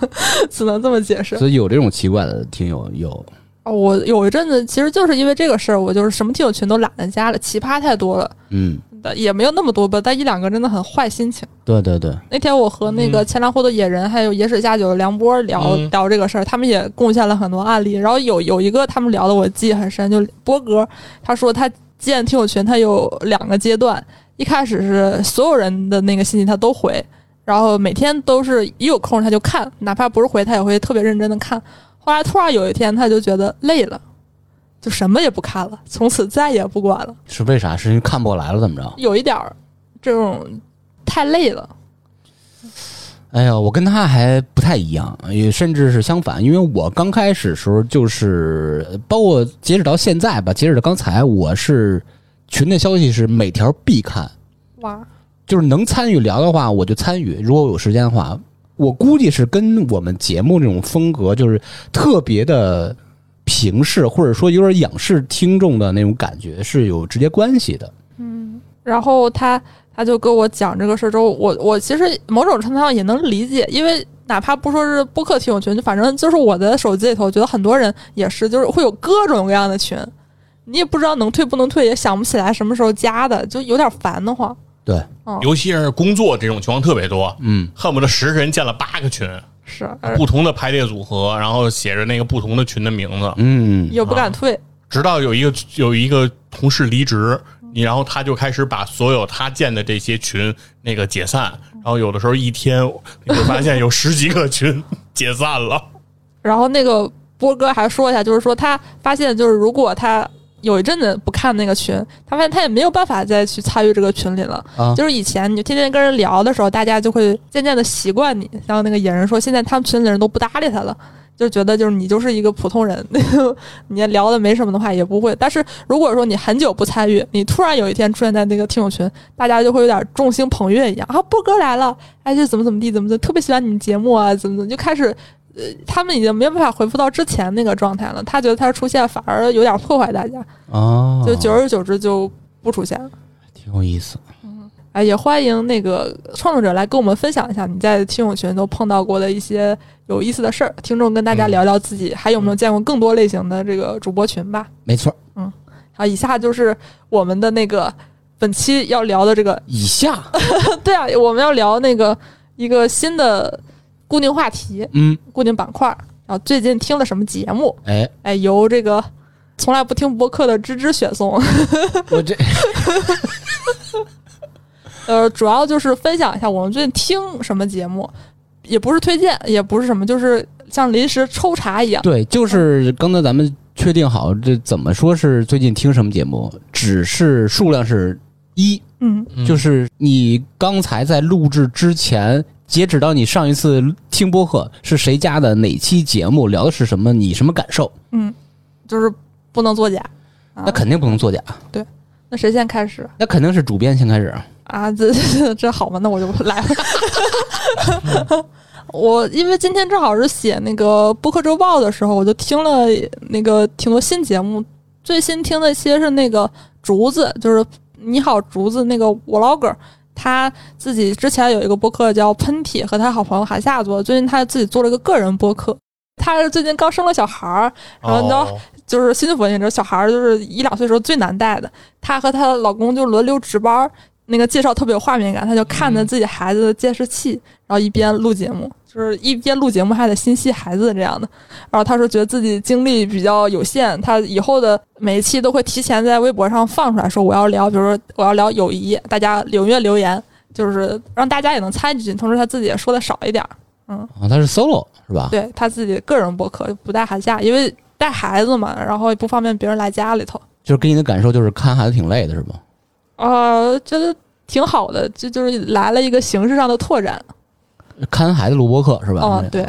[0.51, 1.39] 只能这么解释。
[1.39, 3.25] 所以有这种奇怪的听友有，
[3.69, 8.31] 哦我有一阵子其实就是因为这个事儿，我就是什么听友群都懒得加了，奇葩太多了。
[8.51, 11.47] 嗯，的，也没有那么多吧，但一两个真的很坏心情。
[11.65, 17.93] 对对对，那天我和那个嗯钱粮湖的野人，还有野水下酒的梁波聊、嗯聊这个事儿，他们也贡献了很多案例。
[17.93, 20.89] 然后有有一个他们聊的我记忆很深，就波哥
[21.23, 24.03] 他说他建听友群，他有两个阶段，
[24.37, 27.05] 一开始是所有人的那个信息他都回，
[27.45, 31.61] 然后每天都是一有空他就看，哪怕不是回他也会特别认真的看。
[32.09, 34.01] 后来突然有一天他就觉得累了，
[34.81, 37.15] 就什么也不看了，从此再也不管了。
[37.27, 37.77] 是为啥？
[37.77, 38.95] 是因为看不过来了，怎么着？
[38.97, 39.55] 有一点儿
[40.01, 40.43] 这种
[41.05, 41.69] 太累了。
[43.33, 52.03] 哎呀，我跟他还不太一样，也甚至是相反，因为我刚开始的时候就是，包括截止到现在吧，截止到刚才，我是
[52.47, 54.31] 群的消息是每条必看，
[54.77, 55.07] 哇，
[55.47, 58.41] 就是能参与聊的话我就参与，如果我有时间的话，
[58.79, 61.61] 我估计是跟我们节目这种风格就是
[61.93, 62.97] 特别的
[63.45, 67.93] 平视，或者说有点仰视听众的那种感觉是有直接关系的。
[68.17, 69.61] 嗯然后他
[69.95, 79.99] 他就跟我讲这个事儿之后，我我其实某种程度上也能理解，因为哪怕不说是播客听友群，就反正就是我的手机里头，觉得很多人也是，就是会有各种各样的群，
[80.65, 84.57] 你也不知道能退不能退，也想不起来什么时候加的，就有点烦得慌。
[84.89, 84.99] 对，
[85.43, 89.29] 尤其是工作这种情况特别多，嗯，恨不得十个人建了八个群，
[89.67, 94.59] 是，呃不同的排列组合，然后写着那个不同的群的名字，嗯，也不敢退。
[94.89, 97.39] 直到有一个有一个同事离职，
[97.75, 102.83] 你然后他就开始把所有他建的这些群那个解散，然后有的时候一天
[103.25, 104.83] 你会发现有十几个群
[105.13, 105.79] 解散了。
[106.41, 110.27] 然后那个波哥还说一下，就是说他发现，就是如果他
[110.61, 111.95] 有一阵子不看那个群，
[112.27, 114.65] 他发现他也没有办法再去参与这个群里了。
[114.77, 118.51] 啊就是以前你就天天跟人聊的时候，大家就会渐渐的习惯你。
[118.67, 120.97] 像那个野人说，现在他们群里的人都不搭理他了。
[121.37, 123.07] 就觉得就是你就是一个普通人，
[123.87, 125.37] 你聊的没什么的话也不会。
[125.39, 135.17] 但是如果说你很久不参与，你突然有一天出现在那个听友群，大家就会有点众星捧月一样啊，波哥来了，哎，就怎么怎么地，怎么怎么，特别喜欢你们节目啊，怎么怎么，就开始，
[135.57, 138.23] 呃，他们已经没有办法回复到之前那个状态了。
[138.23, 142.31] 他觉得他出现反而有点破坏大家，哦，就久而久之就
[142.63, 143.11] 不出现了。
[143.55, 144.17] 挺有意思。
[144.45, 149.77] 嗯哎，也欢迎那个创作者来跟我们分享一下你在听友群都碰到过的一些
[150.07, 150.75] 有意思的事儿。
[150.83, 154.67] 听众跟大家聊聊自己还有没有见过更多类型的这个主播群吧。
[154.85, 155.53] 没错，嗯
[155.93, 156.77] 好，以下就是
[157.11, 157.93] 我们的那个
[158.39, 160.21] 本期要聊的这个，以下，
[160.83, 162.17] 对啊，我们要聊那个
[162.57, 163.61] 一个新的
[164.09, 165.97] 固定话题、嗯，固定板块儿。
[166.27, 167.75] 然后最近听了什么节目？
[167.85, 169.03] 哎，哎，由这个
[169.57, 171.41] 从来不听播客的芝芝选送。
[172.11, 172.37] 我这
[175.07, 178.09] 呃，主要就是分享一下我们最近听什么节目，
[178.65, 182.03] 也不是推荐，也不是什么，就是像临时抽查一样。
[182.03, 188.19] 对，就是刚才咱们确定好这怎么说是最近听什么节目，只是数量是
[188.55, 197.91] 一，嗯，就是你刚才在录制之前，截止到你上一次听播客是谁家的哪期节目，聊的是什么，你什么感受？
[198.13, 198.33] 嗯
[198.87, 199.13] 就是
[199.51, 199.99] 不能作假。
[200.55, 201.43] 啊那肯定不能作假，
[201.73, 201.85] 对
[202.29, 204.35] 那谁先开始那肯定是主编先开始。
[204.65, 204.93] 啊？
[204.93, 205.99] 这 这这好吗？
[206.03, 206.67] 那我就来了。
[208.93, 212.87] 我因为今天正好是写那个播客周报的时候，我就听了
[213.31, 214.63] 那个挺多新节目。
[215.05, 216.51] 最新听的其实是那个
[216.83, 217.65] 竹子，就是
[217.97, 219.75] 你好竹子那个 vlogger，
[220.21, 224.03] 他自己之前有一个播客叫喷嚏，和他好朋友韩夏做。
[224.03, 225.77] 最近他自己做了一个个人播客。
[226.17, 233.91] 他是最近刚生了小孩儿，然后你知道哦就是新福音这小孩儿就是一两岁时候最难带的，她和她老公就轮流值班儿，
[234.31, 237.31] 那个介绍特别有画面感，他就看着自己孩子的监视器，
[237.67, 241.27] 然后一边录节目，就是一边录节目还得心系孩子这样的。
[241.71, 250.23] 然后他说觉得自己精力比较有限，他以后的每一期都会提前在微博上放出来说我要聊，比如说我要聊友谊，大家踊跃留言，
[250.53, 253.43] 就是让大家也能参与进去，同时他自己也说的少一点
[253.89, 253.99] 嗯。
[254.21, 255.29] 啊，他是 solo 是吧？
[255.31, 260.39] 对他自己个人博客不带寒假，因为带孩子嘛，然后也不方便别人来家里头。
[260.63, 262.55] 就是给你的感受就是看孩子挺累的，是吧？
[263.19, 264.15] 呃，觉得
[264.47, 267.23] 挺好的，这就是来了一个形式上的拓展。
[268.11, 269.21] 看孩子录播课是吧？
[269.21, 269.67] 是哦对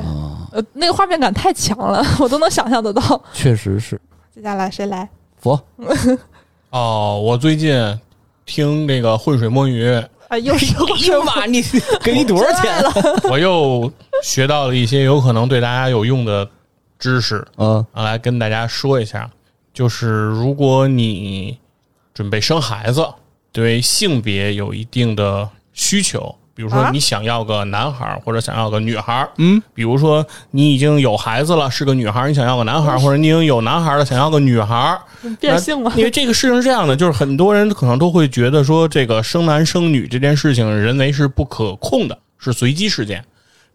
[0.73, 3.21] 那个画面感太强了， 我都能想象得到。
[3.33, 3.99] 确实是。
[4.33, 5.07] 接下来谁来？
[5.37, 5.59] 佛，
[6.71, 7.99] 哦，我最近
[8.45, 9.89] 听这个浑水摸鱼，
[10.27, 11.61] 啊，又是我哎呦妈，你
[12.03, 12.91] 给你多少钱了？
[13.31, 13.91] 我又
[14.23, 16.47] 学到了一些有可能对大家有用的
[16.99, 19.29] 知识，嗯啊，来跟大家说一下，
[19.73, 21.57] 就是如果你
[22.13, 23.07] 准备生孩子，
[23.51, 35.01] 对性别有一定的需求，比如说啊你想要个男孩儿或者想要个女孩儿，嗯，比如说你已经有孩子了，是个女孩儿，你想要个男孩儿，或者你已经有男孩儿了，想要个女孩儿，
[35.39, 35.91] 变性了。
[35.95, 43.23] 因为这个事情是这样的，就是很多人可能都会觉得说，这个生男生女这件事情，人为是不可控的，是随机事件。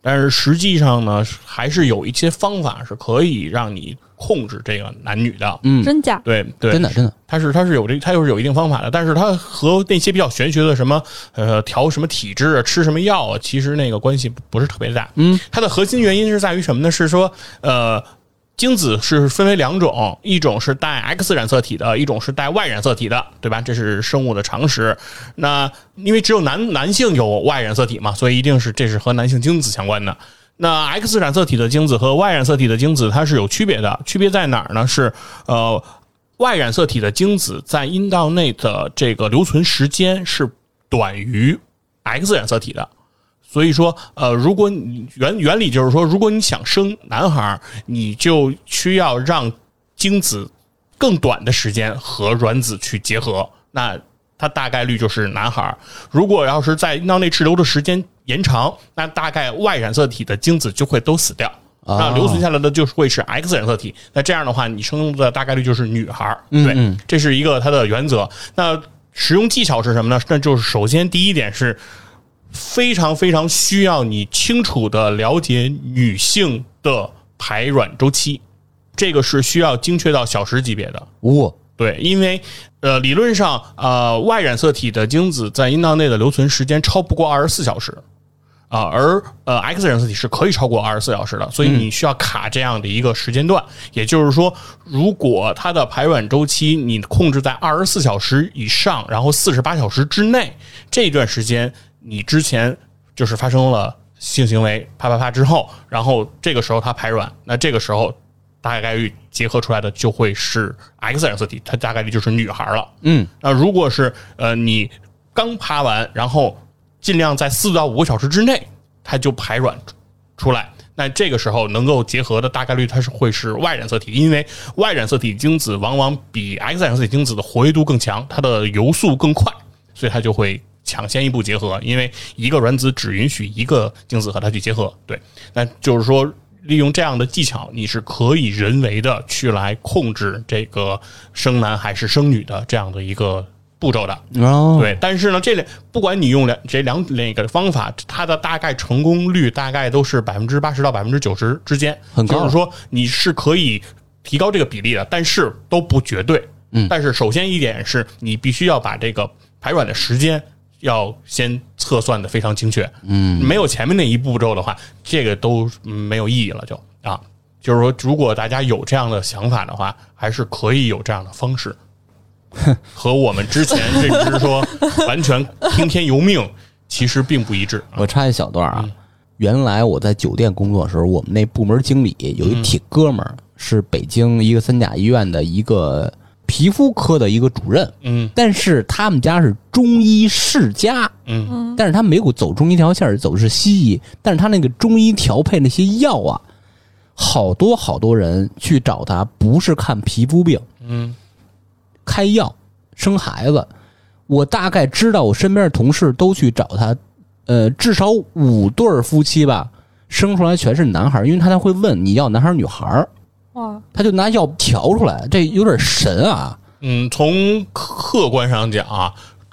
[0.01, 3.97] 但是实际上呢，还是有一些方法是可以让你
[4.27, 5.61] 控制这个男女的。
[5.65, 6.19] 嗯，真假？
[6.25, 11.03] 对对，真的真的，它是它是有这它又是有一定方法的，但是它和那些比较玄学的什么
[11.35, 15.11] 呃调什么体质啊、吃什么药啊，其实那个关系不不是特别大。
[15.17, 16.91] 嗯，它的核心原因是在于什么呢？
[16.91, 18.03] 是说呃。
[18.57, 23.61] 精子是分为两种，一种是带 X 染色体的，一种是带 Y 染色体的，对吧？
[23.61, 24.97] 这是生物的常识。
[25.35, 30.17] 那因为只有男男性有 Y 染色体嘛，所以一定是这是和男性精子相关的。
[30.57, 34.87] 那 X 染色体的精子和 Y 染色体的精子它是有区别的，区别在哪儿呢？
[34.87, 35.13] 是
[35.47, 35.83] 呃
[36.37, 40.51] ，Y 染色体的精子在阴道内的这个留存时间是
[40.89, 41.59] 短于
[42.05, 42.89] X 染色体的。
[43.43, 49.53] 所以说，呃，如果你原原理就是说，如果你想生男孩，你就需要让
[49.95, 50.51] 精子
[50.99, 53.97] 更短的时间和卵子去结合，那
[54.39, 55.77] 它大概率就是男孩儿。
[56.11, 61.51] 如果要是在阴道内滞留的时间延长，那大概 Y 染色体的精子就会都死掉。
[61.87, 66.41] 哦那留存下来的就是会是 X 染色体，那这样的话，你生的大概率就是女孩儿。
[66.51, 68.27] 对嗯嗯，这是一个它的原则。
[68.55, 68.81] 那
[69.13, 70.19] 使用技巧是什么呢？
[70.29, 71.79] 那就是首先第一点是
[72.51, 78.41] 非常非常需要你清楚的了解女性的排卵周期，
[78.97, 81.07] 这个是需要精确到小时级别的。
[81.21, 82.41] 哇，对，因为
[82.81, 87.97] 呃，理论上呃，Y 染色体的精子在阴道内的留存时间超不过二十四小时。
[88.69, 93.63] 啊，而呃，X 染色体是可以超过二十四小时的，所以你需要卡这样的一个时间段。
[93.93, 94.53] 也就是说，
[94.83, 100.57] 如果它的排卵周期你控制在二十四小时以上，然后四十八小时之内，
[100.91, 102.77] 这段时间你之前
[103.15, 108.13] 就是发生了性行为，啪啪啪之后，然后这个时候它排卵，那这个时候
[108.65, 112.89] 大概率结合出来的就会是 X 染色体，它大概率就是女孩了。
[113.03, 114.91] 嗯，那如果是呃你
[115.35, 116.59] 刚趴完，然后
[116.99, 118.67] 尽量在四到五个小时之内，
[119.03, 119.79] 它就排卵
[120.39, 120.73] 出来。
[120.95, 124.47] 那这个时候能够结合的大概率它是会是 Y 染色体，因为
[124.77, 129.53] Y 染色体精子往往比 X 染色体精子的活跃度更强，它的游速更快，
[129.93, 131.79] 所以它就会抢先一步结合。
[131.83, 135.21] 因为一个卵子只允许一个精子和它去结合，对，
[135.53, 136.33] 那就是说。
[136.65, 141.01] 利用这样的技巧，你是可以人为的去来控制这个
[141.33, 143.47] 生男还是生女的这样的一个
[143.79, 144.19] 步骤的。
[144.43, 153.83] 哦，对，但是呢，这两不管你用两这两那个方法，它的大概成功率大概都是百分之八十到百分之九十之间，很高就是说你是可以
[154.23, 156.43] 提高这个比例的，但是都不绝对。
[156.77, 160.43] 嗯但是首先一点是你必须要把这个排卵的时间
[160.85, 162.89] 要先测算的非常精确。
[163.05, 167.19] 嗯，没有前面那一步骤的话，这个都嗯没有意义了就，啊。
[167.59, 171.75] 就是说，如果大家有这样的想法的话，还是可以有这样的方式。
[172.95, 174.63] 和我们之前认知说
[175.09, 176.47] 完全听天由命，
[176.87, 177.83] 其实并不一致。
[177.97, 178.87] 我插一小段啊，
[179.39, 186.13] 原来我在酒店工作的时候，我们那部门经理有一铁哥们儿，是北京一个三甲医院的一个
[186.47, 188.31] 皮肤科的一个主任，嗯。
[188.35, 191.75] 但是他们家是中医世家，嗯。
[191.77, 196.41] 但是他没有走中医这条线，走的是西医，但是他那个中医调配那些药啊，
[197.15, 201.15] 好多好多人去找他，不是看皮肤病，嗯。
[202.05, 202.55] 开药
[202.95, 203.67] 生孩子。
[204.27, 206.97] 我大概知道，我身边的同事都去找他，
[207.45, 209.71] 呃，至少五对夫妻吧，
[210.09, 213.07] 生出来全是男孩，因为他才会问你要男孩女孩
[213.55, 216.59] 儿，哇，他就拿药调出来，这有点神啊！
[216.81, 219.13] 嗯，从客观上讲啊，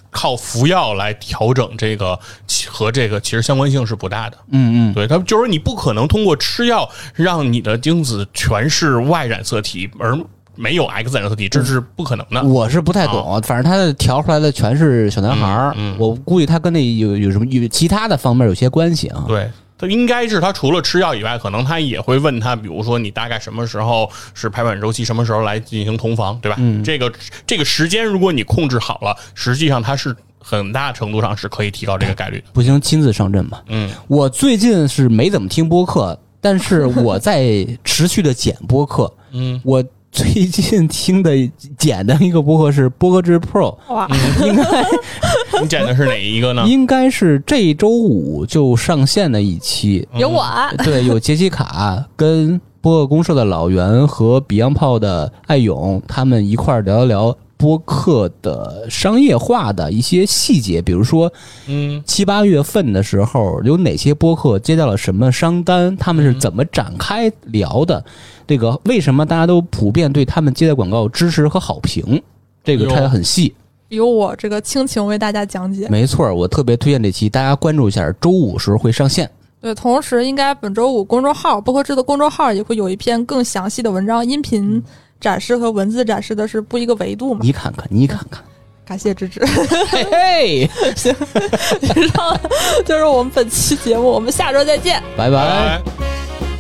[0.09, 2.19] 靠服药来调整这个
[2.67, 4.37] 和这个其实相关性是不大的。
[4.51, 10.17] 嗯嗯，对，他就是你不可能通过吃药让你的精子全是 Y 染色体，而
[10.55, 12.43] 没有 X 染色体，这是不可能的。
[12.43, 19.23] 我是不太懂，反正他调出来的全是小男孩儿，嗯嗯我估计他跟那有有什么有其他的方面有些关系啊。
[19.25, 19.49] 对，
[19.81, 26.57] 他应该是他除了吃药以外，可能他也会问他，比如说你大概什么时候是排卵周期，什么时候来进行同房，对吧？
[26.85, 27.11] 这个
[27.47, 32.45] 这个时间如果你控制好了，实际上它是很大程度上是可以提高这个概率的。
[32.53, 33.63] 不行，亲自上阵吧。
[33.67, 39.11] 嗯我最近是没怎么听播客，但是我在持续的剪播客。
[39.31, 41.31] 嗯，我最近听的
[41.77, 44.07] 剪的一个播客是播客制 Pro， 哇，
[44.43, 44.63] 应该
[45.61, 46.65] 你剪的是哪一个呢？
[46.67, 50.05] 应该是这周五就上线的一期。
[50.15, 50.45] 有我，
[50.79, 61.31] 对，有杰西卡跟播客公社的老袁和 Beyond 炮的艾勇他们一块儿聊一聊播客的商业化的一些细节，比如说
[61.67, 62.03] 嗯。
[62.05, 68.03] 七八月份的时候有哪些播客接到了什么商单，他们是怎么展开聊的，
[68.51, 72.21] 这个为什么大家都普遍对他们接的广告支持和好评，
[72.65, 73.55] 这个拆的很细。
[73.87, 75.87] 由我这个倾情为大家讲解。
[75.87, 79.31] 没错，我特别推荐这期，大家关注一下，周五时候会上线。
[79.61, 84.83] 对，同时应该本周五公众号播客制的公众号也会有一篇更详细的文章，音频
[85.21, 87.39] 展示和文字展示的是不一个维度嘛。
[87.41, 88.43] 你看看，你看看，
[88.83, 89.39] 感谢支持。
[89.89, 90.69] 嘿嘿，
[91.81, 92.37] 以上
[92.85, 95.01] 就是我们本期节目，我们下周再见。
[95.15, 95.81] 拜拜。
[95.87, 96.50] 拜。